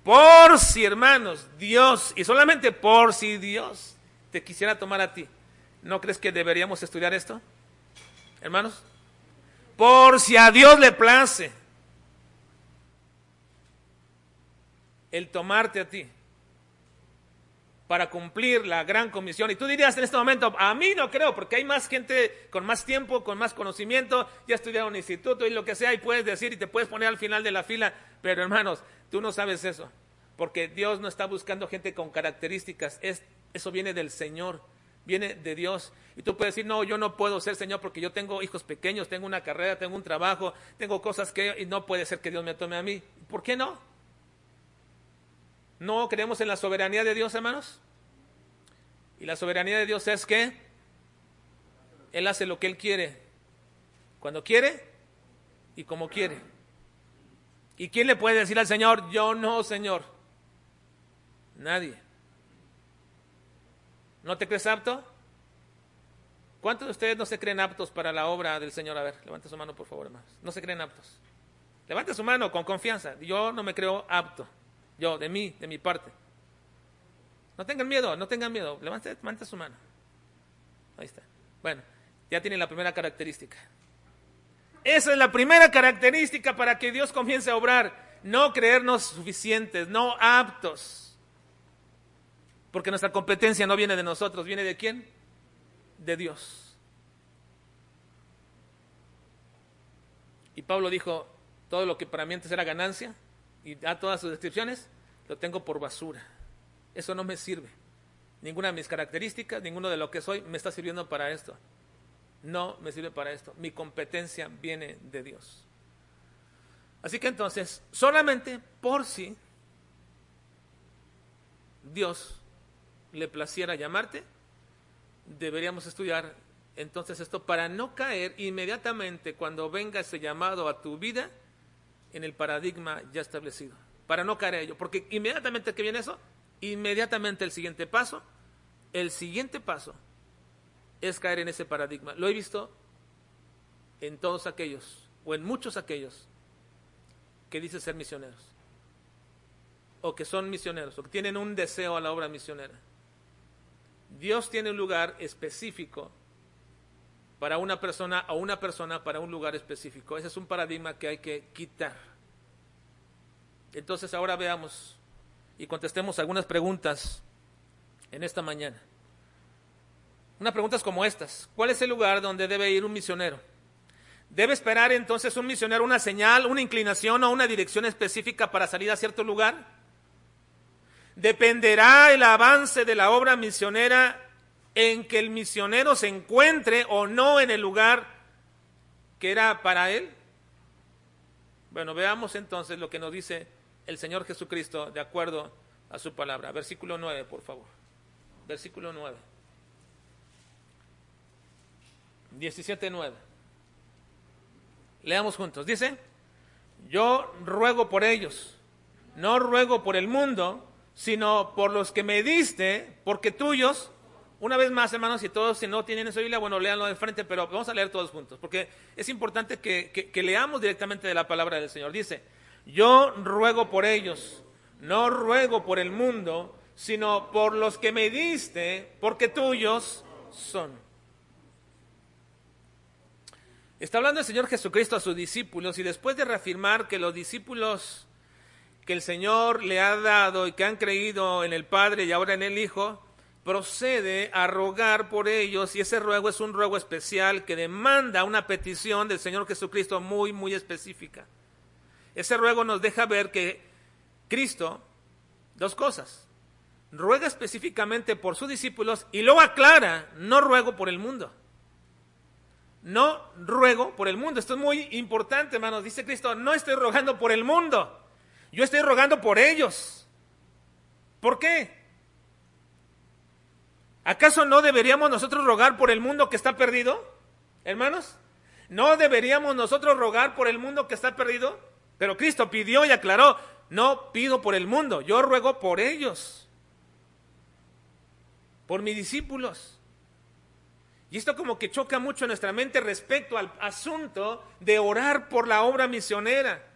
por 0.03 0.57
si 0.57 0.85
hermanos, 0.85 1.45
Dios, 1.59 2.13
y 2.15 2.23
solamente 2.23 2.71
por 2.71 3.13
si 3.13 3.37
Dios 3.37 3.90
te 4.31 4.43
quisiera 4.43 4.79
tomar 4.79 5.01
a 5.01 5.13
ti, 5.13 5.27
¿no 5.81 6.01
crees 6.01 6.17
que 6.17 6.31
deberíamos 6.31 6.81
estudiar 6.83 7.13
esto? 7.13 7.41
Hermanos, 8.41 8.81
por 9.75 10.19
si 10.19 10.37
a 10.37 10.51
Dios 10.51 10.79
le 10.79 10.91
place 10.91 11.51
el 15.11 15.27
tomarte 15.29 15.79
a 15.79 15.89
ti 15.89 16.07
para 17.91 18.09
cumplir 18.09 18.65
la 18.65 18.85
gran 18.85 19.09
comisión. 19.09 19.51
Y 19.51 19.55
tú 19.55 19.67
dirías 19.67 19.97
en 19.97 20.05
este 20.05 20.15
momento, 20.15 20.55
a 20.57 20.73
mí 20.73 20.93
no 20.95 21.11
creo, 21.11 21.35
porque 21.35 21.57
hay 21.57 21.65
más 21.65 21.89
gente 21.89 22.47
con 22.49 22.65
más 22.65 22.85
tiempo, 22.85 23.21
con 23.21 23.37
más 23.37 23.53
conocimiento, 23.53 24.29
ya 24.47 24.55
estudiaron 24.55 24.93
en 24.93 24.99
instituto 24.99 25.45
y 25.45 25.49
lo 25.49 25.65
que 25.65 25.75
sea, 25.75 25.93
y 25.93 25.97
puedes 25.97 26.23
decir 26.23 26.53
y 26.53 26.55
te 26.55 26.67
puedes 26.67 26.87
poner 26.87 27.09
al 27.09 27.17
final 27.17 27.43
de 27.43 27.51
la 27.51 27.63
fila, 27.63 27.93
pero 28.21 28.43
hermanos, 28.43 28.81
tú 29.09 29.19
no 29.19 29.33
sabes 29.33 29.65
eso, 29.65 29.91
porque 30.37 30.69
Dios 30.69 31.01
no 31.01 31.09
está 31.09 31.25
buscando 31.25 31.67
gente 31.67 31.93
con 31.93 32.11
características, 32.11 32.97
es, 33.01 33.23
eso 33.53 33.71
viene 33.71 33.93
del 33.93 34.09
Señor, 34.11 34.61
viene 35.05 35.35
de 35.35 35.55
Dios. 35.55 35.91
Y 36.15 36.23
tú 36.23 36.37
puedes 36.37 36.55
decir, 36.55 36.65
no, 36.65 36.83
yo 36.83 36.97
no 36.97 37.15
puedo 37.17 37.39
ser 37.39 37.55
Señor 37.55 37.79
porque 37.79 38.01
yo 38.01 38.11
tengo 38.11 38.41
hijos 38.41 38.63
pequeños, 38.63 39.07
tengo 39.07 39.25
una 39.25 39.41
carrera, 39.41 39.77
tengo 39.77 39.95
un 39.95 40.03
trabajo, 40.03 40.53
tengo 40.77 41.01
cosas 41.01 41.31
que, 41.31 41.55
y 41.59 41.65
no 41.65 41.85
puede 41.85 42.05
ser 42.05 42.19
que 42.19 42.31
Dios 42.31 42.43
me 42.43 42.53
tome 42.53 42.75
a 42.77 42.83
mí. 42.83 43.01
¿Por 43.29 43.43
qué 43.43 43.55
no? 43.55 43.79
¿No 45.79 46.07
creemos 46.09 46.39
en 46.41 46.47
la 46.47 46.57
soberanía 46.57 47.03
de 47.03 47.13
Dios, 47.13 47.33
hermanos? 47.33 47.79
Y 49.19 49.25
la 49.25 49.35
soberanía 49.35 49.77
de 49.77 49.85
Dios 49.85 50.07
es 50.07 50.25
que 50.25 50.53
Él 52.11 52.27
hace 52.27 52.45
lo 52.45 52.59
que 52.59 52.67
Él 52.67 52.77
quiere, 52.77 53.17
cuando 54.19 54.43
quiere 54.43 54.83
y 55.75 55.83
como 55.83 56.09
quiere. 56.09 56.39
¿Y 57.77 57.89
quién 57.89 58.05
le 58.05 58.15
puede 58.15 58.39
decir 58.39 58.59
al 58.59 58.67
Señor, 58.67 59.09
yo 59.09 59.33
no, 59.33 59.63
Señor? 59.63 60.03
Nadie. 61.55 62.10
¿No 64.23 64.37
te 64.37 64.47
crees 64.47 64.65
apto? 64.67 65.03
¿Cuántos 66.61 66.87
de 66.87 66.91
ustedes 66.91 67.17
no 67.17 67.25
se 67.25 67.39
creen 67.39 67.59
aptos 67.59 67.89
para 67.89 68.11
la 68.11 68.27
obra 68.27 68.59
del 68.59 68.71
Señor? 68.71 68.97
A 68.97 69.03
ver, 69.03 69.15
levante 69.25 69.49
su 69.49 69.57
mano, 69.57 69.75
por 69.75 69.87
favor, 69.87 70.05
hermanos. 70.05 70.29
No 70.43 70.51
se 70.51 70.61
creen 70.61 70.79
aptos. 70.79 71.17
Levante 71.87 72.13
su 72.13 72.23
mano 72.23 72.51
con 72.51 72.63
confianza. 72.63 73.19
Yo 73.19 73.51
no 73.51 73.63
me 73.63 73.73
creo 73.73 74.05
apto. 74.07 74.47
Yo, 74.97 75.17
de 75.17 75.27
mí, 75.27 75.55
de 75.59 75.67
mi 75.67 75.79
parte. 75.79 76.11
No 77.57 77.65
tengan 77.65 77.87
miedo, 77.87 78.15
no 78.15 78.27
tengan 78.27 78.51
miedo. 78.51 78.79
Levante, 78.81 79.45
su 79.45 79.57
mano. 79.57 79.75
Ahí 80.97 81.05
está. 81.05 81.23
Bueno, 81.63 81.81
ya 82.29 82.39
tiene 82.41 82.57
la 82.57 82.67
primera 82.67 82.93
característica. 82.93 83.57
Esa 84.83 85.11
es 85.11 85.17
la 85.17 85.31
primera 85.31 85.71
característica 85.71 86.55
para 86.55 86.77
que 86.77 86.91
Dios 86.91 87.11
comience 87.11 87.49
a 87.49 87.55
obrar. 87.55 88.19
No 88.23 88.53
creernos 88.53 89.03
suficientes, 89.03 89.87
no 89.87 90.15
aptos. 90.19 91.10
Porque 92.71 92.89
nuestra 92.89 93.11
competencia 93.11 93.67
no 93.67 93.75
viene 93.75 93.95
de 93.95 94.03
nosotros, 94.03 94.45
viene 94.45 94.63
de 94.63 94.77
quién? 94.77 95.05
De 95.97 96.15
Dios. 96.17 96.75
Y 100.55 100.61
Pablo 100.61 100.89
dijo, 100.89 101.27
todo 101.69 101.85
lo 101.85 101.97
que 101.97 102.05
para 102.05 102.25
mí 102.25 102.33
antes 102.33 102.51
era 102.51 102.63
ganancia, 102.63 103.15
y 103.63 103.75
da 103.75 103.99
todas 103.99 104.21
sus 104.21 104.31
descripciones, 104.31 104.87
lo 105.27 105.37
tengo 105.37 105.63
por 105.63 105.79
basura. 105.79 106.25
Eso 106.95 107.15
no 107.15 107.23
me 107.23 107.37
sirve. 107.37 107.69
Ninguna 108.41 108.69
de 108.69 108.73
mis 108.73 108.87
características, 108.87 109.61
ninguno 109.61 109.89
de 109.89 109.97
lo 109.97 110.09
que 110.09 110.21
soy 110.21 110.41
me 110.41 110.57
está 110.57 110.71
sirviendo 110.71 111.07
para 111.07 111.29
esto. 111.31 111.55
No 112.43 112.77
me 112.81 112.91
sirve 112.91 113.11
para 113.11 113.31
esto. 113.31 113.53
Mi 113.57 113.71
competencia 113.71 114.49
viene 114.61 114.97
de 115.11 115.23
Dios. 115.23 115.63
Así 117.03 117.19
que 117.19 117.27
entonces, 117.27 117.83
solamente 117.91 118.59
por 118.81 119.05
si 119.05 119.35
Dios 121.93 122.40
le 123.13 123.27
placiera 123.27 123.75
llamarte, 123.75 124.23
deberíamos 125.25 125.85
estudiar 125.85 126.35
entonces 126.75 127.19
esto 127.19 127.43
para 127.43 127.69
no 127.69 127.95
caer 127.95 128.33
inmediatamente 128.37 129.33
cuando 129.35 129.69
venga 129.69 129.99
ese 129.99 130.19
llamado 130.19 130.67
a 130.67 130.81
tu 130.81 130.97
vida 130.97 131.29
en 132.13 132.23
el 132.23 132.33
paradigma 132.33 133.01
ya 133.11 133.21
establecido, 133.21 133.75
para 134.07 134.23
no 134.23 134.37
caer 134.37 134.55
en 134.55 134.59
ello, 134.61 134.77
porque 134.77 135.07
inmediatamente 135.11 135.73
que 135.73 135.81
viene 135.81 135.99
eso, 135.99 136.17
inmediatamente 136.61 137.43
el 137.43 137.51
siguiente 137.51 137.87
paso, 137.87 138.21
el 138.93 139.11
siguiente 139.11 139.59
paso 139.59 139.93
es 141.01 141.19
caer 141.19 141.39
en 141.39 141.47
ese 141.47 141.65
paradigma. 141.65 142.13
Lo 142.15 142.27
he 142.27 142.33
visto 142.33 142.71
en 144.01 144.17
todos 144.17 144.47
aquellos, 144.47 145.09
o 145.25 145.35
en 145.35 145.43
muchos 145.43 145.77
aquellos, 145.77 146.27
que 147.49 147.61
dicen 147.61 147.81
ser 147.81 147.95
misioneros, 147.95 148.39
o 150.01 150.15
que 150.15 150.25
son 150.25 150.49
misioneros, 150.49 150.97
o 150.97 151.03
que 151.03 151.09
tienen 151.09 151.37
un 151.37 151.55
deseo 151.55 151.97
a 151.97 152.01
la 152.01 152.11
obra 152.11 152.27
misionera. 152.27 152.73
Dios 154.21 154.51
tiene 154.51 154.69
un 154.69 154.77
lugar 154.77 155.15
específico 155.17 156.11
para 157.39 157.57
una 157.57 157.79
persona 157.79 158.23
o 158.27 158.35
una 158.35 158.59
persona 158.59 159.03
para 159.03 159.19
un 159.19 159.31
lugar 159.31 159.55
específico. 159.55 160.15
Ese 160.15 160.27
es 160.27 160.37
un 160.37 160.45
paradigma 160.45 160.93
que 160.93 161.07
hay 161.07 161.17
que 161.17 161.45
quitar. 161.53 161.95
Entonces 163.73 164.13
ahora 164.13 164.35
veamos 164.35 164.95
y 165.57 165.65
contestemos 165.65 166.19
algunas 166.19 166.45
preguntas 166.45 167.23
en 168.11 168.23
esta 168.23 168.43
mañana. 168.43 168.79
Unas 170.39 170.53
preguntas 170.53 170.83
como 170.83 171.03
estas. 171.03 171.49
¿Cuál 171.55 171.71
es 171.71 171.81
el 171.81 171.89
lugar 171.89 172.21
donde 172.21 172.47
debe 172.47 172.69
ir 172.69 172.85
un 172.85 172.93
misionero? 172.93 173.39
¿Debe 174.29 174.53
esperar 174.53 174.91
entonces 174.91 175.35
un 175.35 175.47
misionero 175.47 175.83
una 175.83 175.97
señal, 175.97 176.45
una 176.45 176.61
inclinación 176.61 177.23
o 177.23 177.31
una 177.31 177.47
dirección 177.47 177.85
específica 177.85 178.51
para 178.51 178.67
salir 178.67 178.91
a 178.91 178.95
cierto 178.95 179.23
lugar? 179.23 179.80
¿Dependerá 181.15 182.11
el 182.13 182.23
avance 182.23 182.85
de 182.85 182.95
la 182.95 183.11
obra 183.11 183.35
misionera 183.35 184.29
en 184.75 185.07
que 185.07 185.19
el 185.19 185.29
misionero 185.29 185.95
se 185.95 186.07
encuentre 186.07 186.85
o 186.89 187.07
no 187.07 187.39
en 187.39 187.51
el 187.51 187.61
lugar 187.61 188.07
que 189.19 189.31
era 189.31 189.61
para 189.61 189.91
él? 189.91 190.09
Bueno, 191.71 191.93
veamos 191.93 192.35
entonces 192.35 192.79
lo 192.79 192.89
que 192.89 192.99
nos 192.99 193.11
dice 193.11 193.47
el 193.87 193.97
Señor 193.97 194.25
Jesucristo 194.25 194.91
de 194.91 194.99
acuerdo 194.99 195.51
a 195.89 195.99
su 195.99 196.13
palabra. 196.13 196.51
Versículo 196.51 196.97
9, 196.97 197.25
por 197.25 197.41
favor. 197.41 197.65
Versículo 198.47 198.93
9. 198.93 199.17
17.9. 202.39 203.11
Leamos 205.03 205.35
juntos. 205.35 205.65
Dice, 205.65 205.97
yo 206.89 207.33
ruego 207.43 207.89
por 207.89 208.03
ellos, 208.03 208.55
no 209.15 209.39
ruego 209.39 209.83
por 209.83 209.95
el 209.95 210.07
mundo, 210.07 210.70
sino 211.01 211.53
por 211.55 211.71
los 211.71 211.91
que 211.91 212.03
me 212.03 212.21
diste, 212.21 212.99
porque 213.03 213.31
tuyos 213.31 213.89
una 214.39 214.55
vez 214.55 214.69
más, 214.69 214.93
hermanos, 214.93 215.21
si 215.21 215.29
todos 215.29 215.57
si 215.57 215.65
no 215.65 215.83
tienen 215.83 216.07
esa 216.07 216.19
Biblia, 216.19 216.37
bueno, 216.37 216.59
léanlo 216.59 216.85
de 216.85 216.95
frente, 216.95 217.25
pero 217.25 217.47
vamos 217.47 217.69
a 217.69 217.73
leer 217.73 217.89
todos 217.89 218.11
juntos, 218.11 218.37
porque 218.39 218.69
es 218.95 219.09
importante 219.09 219.57
que, 219.57 219.89
que 219.91 220.23
leamos 220.23 220.61
directamente 220.61 221.07
de 221.07 221.15
la 221.15 221.27
palabra 221.27 221.59
del 221.59 221.71
Señor. 221.71 221.91
Dice, 221.91 222.21
yo 222.67 223.11
ruego 223.23 223.71
por 223.71 223.83
ellos, 223.83 224.43
no 224.79 225.09
ruego 225.09 225.65
por 225.65 225.79
el 225.79 225.89
mundo, 225.89 226.55
sino 226.75 227.31
por 227.31 227.55
los 227.55 227.79
que 227.79 227.91
me 227.91 228.11
diste, 228.11 228.91
porque 228.99 229.27
tuyos 229.27 230.05
son. 230.31 230.71
Está 233.79 233.97
hablando 233.97 234.19
el 234.19 234.25
Señor 234.27 234.45
Jesucristo 234.45 234.95
a 234.95 234.99
sus 234.99 235.15
discípulos 235.15 235.79
y 235.79 235.83
después 235.83 236.15
de 236.15 236.25
reafirmar 236.25 236.87
que 236.87 236.99
los 236.99 237.15
discípulos 237.15 238.07
que 238.91 238.95
el 238.95 239.01
Señor 239.01 239.63
le 239.63 239.79
ha 239.79 239.95
dado 239.95 240.47
y 240.47 240.51
que 240.51 240.65
han 240.65 240.75
creído 240.75 241.45
en 241.45 241.53
el 241.53 241.63
Padre 241.63 242.03
y 242.03 242.11
ahora 242.11 242.33
en 242.33 242.43
el 242.43 242.57
Hijo, 242.57 243.01
procede 243.45 244.29
a 244.33 244.47
rogar 244.47 245.07
por 245.07 245.29
ellos 245.29 245.77
y 245.77 245.79
ese 245.79 245.97
ruego 246.01 246.27
es 246.27 246.41
un 246.41 246.51
ruego 246.51 246.75
especial 246.75 247.45
que 247.45 247.55
demanda 247.55 248.25
una 248.25 248.47
petición 248.47 249.07
del 249.07 249.19
Señor 249.19 249.47
Jesucristo 249.47 250.01
muy, 250.01 250.33
muy 250.33 250.53
específica. 250.53 251.25
Ese 252.15 252.35
ruego 252.35 252.65
nos 252.65 252.81
deja 252.81 253.05
ver 253.05 253.31
que 253.31 253.61
Cristo, 254.27 254.81
dos 255.55 255.73
cosas, 255.73 256.27
ruega 256.91 257.27
específicamente 257.27 258.17
por 258.17 258.35
sus 258.35 258.49
discípulos 258.49 259.07
y 259.13 259.21
luego 259.21 259.39
aclara, 259.39 260.11
no 260.17 260.41
ruego 260.41 260.75
por 260.75 260.89
el 260.89 260.99
mundo. 260.99 261.31
No 262.83 263.21
ruego 263.37 263.95
por 263.95 264.09
el 264.09 264.17
mundo. 264.17 264.41
Esto 264.41 264.55
es 264.55 264.59
muy 264.59 264.89
importante, 264.91 265.55
hermanos. 265.55 265.81
Dice 265.81 266.03
Cristo, 266.03 266.35
no 266.35 266.53
estoy 266.53 266.75
rogando 266.75 267.17
por 267.17 267.31
el 267.31 267.45
mundo. 267.45 267.99
Yo 268.51 268.63
estoy 268.63 268.81
rogando 268.81 269.21
por 269.21 269.39
ellos. 269.39 270.07
¿Por 271.19 271.39
qué? 271.39 271.81
¿Acaso 274.03 274.45
no 274.45 274.61
deberíamos 274.61 275.09
nosotros 275.09 275.45
rogar 275.45 275.77
por 275.77 275.91
el 275.91 275.99
mundo 275.99 276.29
que 276.29 276.35
está 276.35 276.57
perdido? 276.57 277.03
Hermanos, 277.63 278.17
¿no 278.69 278.97
deberíamos 278.97 279.55
nosotros 279.55 279.97
rogar 279.97 280.35
por 280.35 280.47
el 280.47 280.57
mundo 280.57 280.87
que 280.87 280.95
está 280.95 281.15
perdido? 281.15 281.59
Pero 281.97 282.17
Cristo 282.17 282.49
pidió 282.49 282.83
y 282.83 282.91
aclaró, 282.91 283.37
no 283.69 284.11
pido 284.11 284.41
por 284.41 284.55
el 284.55 284.65
mundo, 284.65 285.01
yo 285.01 285.21
ruego 285.21 285.59
por 285.59 285.79
ellos, 285.79 286.49
por 288.65 288.81
mis 288.81 288.95
discípulos. 288.95 289.79
Y 291.11 291.17
esto 291.17 291.35
como 291.35 291.59
que 291.59 291.69
choca 291.69 291.99
mucho 291.99 292.25
nuestra 292.25 292.53
mente 292.53 292.81
respecto 292.81 293.37
al 293.37 293.51
asunto 293.59 294.43
de 294.61 294.79
orar 294.79 295.29
por 295.29 295.47
la 295.47 295.61
obra 295.61 295.87
misionera. 295.87 296.70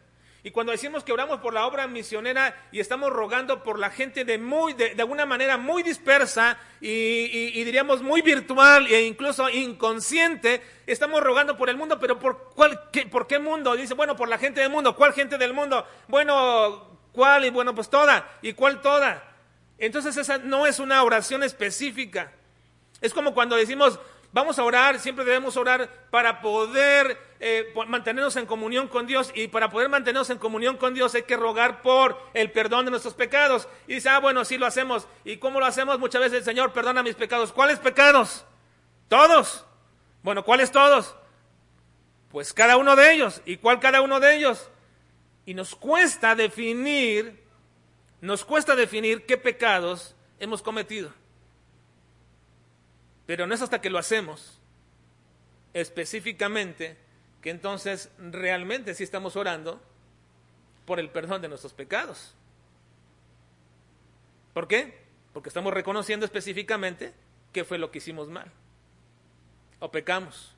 Y 0.46 0.52
cuando 0.52 0.72
decimos 0.72 1.04
que 1.04 1.12
oramos 1.12 1.40
por 1.40 1.56
la 1.56 1.66
obra 1.66 1.88
misionera 1.88 2.56
y 2.72 2.80
estamos 2.80 3.12
rogando 3.12 3.64
por 3.64 3.80
la 3.80 3.90
gente 3.90 4.26
de, 4.26 4.38
muy, 4.38 4.74
de, 4.74 4.92
alguna 5.00 5.26
manera 5.26 5.58
muy 5.58 5.82
dispersa 5.82 6.60
y, 6.80 7.64
diríamos 7.64 8.04
muy 8.04 8.22
virtual 8.22 8.86
e 8.86 9.02
incluso 9.08 9.50
inconsciente, 9.50 10.62
estamos 10.86 11.24
rogando 11.24 11.58
por 11.58 11.68
el 11.68 11.78
mundo, 11.78 12.00
pero 12.00 12.20
¿por, 12.20 12.52
cuál, 12.54 12.80
¿por 13.10 13.26
qué 13.26 13.40
mundo? 13.40 13.76
Dice, 13.76 13.96
bueno, 13.96 14.16
por 14.16 14.30
la 14.30 14.38
gente 14.38 14.62
del 14.62 14.70
mundo. 14.70 14.96
¿Cuál 14.96 15.14
gente 15.14 15.40
del 15.40 15.52
mundo? 15.52 15.84
Bueno, 16.08 17.00
¿cuál? 17.12 17.46
Y 17.46 17.50
bueno, 17.50 17.74
pues 17.74 17.90
toda. 17.90 18.38
¿Y 18.44 18.54
cuál 18.54 18.84
toda? 18.84 19.24
Entonces 19.80 20.16
esa 20.16 20.38
no 20.38 20.68
es 20.68 20.78
una 20.78 21.02
oración 21.02 21.42
específica. 21.42 22.32
Es 23.02 23.16
como 23.16 23.34
cuando 23.34 23.56
decimos, 23.56 24.00
Vamos 24.36 24.60
a 24.60 24.66
orar, 24.66 25.00
siempre 25.00 25.24
debemos 25.24 25.56
orar 25.56 25.90
para 26.10 26.42
poder 26.42 27.18
eh, 27.40 27.74
mantenernos 27.88 28.36
en 28.36 28.46
comunión 28.46 28.90
con 28.90 29.08
Dios 29.08 29.32
y 29.34 29.48
para 29.48 29.70
poder 29.70 29.88
mantenernos 29.88 30.30
en 30.30 30.40
comunión 30.40 30.76
con 30.76 30.94
Dios 30.94 31.16
hay 31.16 31.24
que 31.24 31.38
rogar 31.38 31.82
por 31.82 32.20
el 32.34 32.52
perdón 32.52 32.84
de 32.84 32.92
nuestros 32.92 33.14
pecados. 33.14 33.70
Y 33.88 33.94
dice, 33.94 34.10
ah, 34.10 34.20
bueno, 34.20 34.44
sí 34.44 34.58
lo 34.58 34.66
hacemos. 34.66 35.08
¿Y 35.24 35.38
cómo 35.38 35.62
lo 35.62 35.66
hacemos? 35.66 36.00
Muchas 36.00 36.20
veces 36.20 36.40
el 36.40 36.44
Señor 36.44 36.74
perdona 36.74 37.02
mis 37.02 37.16
pecados. 37.16 37.54
¿Cuáles 37.54 37.80
pecados? 37.80 38.44
Todos. 39.08 39.66
Bueno, 40.22 40.44
¿cuáles 40.44 40.70
todos? 40.70 41.16
Pues 42.28 42.52
cada 42.52 42.76
uno 42.76 42.98
de 42.98 43.14
ellos. 43.14 43.42
¿Y 43.46 43.56
cuál 43.56 43.80
cada 43.80 44.02
uno 44.02 44.20
de 44.20 44.36
ellos? 44.36 44.70
Y 45.46 45.54
nos 45.54 45.76
cuesta 45.76 46.36
definir, 46.36 47.42
nos 48.20 48.44
cuesta 48.44 48.76
definir 48.76 49.26
qué 49.26 49.38
pecados 49.38 50.14
hemos 50.40 50.62
cometido. 50.62 51.14
Pero 53.26 53.48
no 53.48 53.56
es 53.56 53.62
hasta 53.62 53.82
que 53.82 53.90
lo 53.90 53.98
hacemos 53.98 54.60
específicamente 55.74 56.98
que 57.42 57.50
entonces 57.50 58.10
realmente 58.18 58.96
sí 58.96 59.04
estamos 59.04 59.36
orando 59.36 59.82
por 60.86 61.00
el 61.00 61.10
perdón 61.10 61.42
de 61.42 61.50
nuestros 61.50 61.74
pecados. 61.74 62.34
¿Por 64.54 64.68
qué? 64.68 65.04
Porque 65.34 65.50
estamos 65.50 65.74
reconociendo 65.74 66.26
específicamente 66.26 67.14
qué 67.52 67.64
fue 67.64 67.78
lo 67.78 67.92
que 67.92 67.98
hicimos 67.98 68.30
mal 68.30 68.52
o 69.80 69.92
pecamos. 69.92 70.54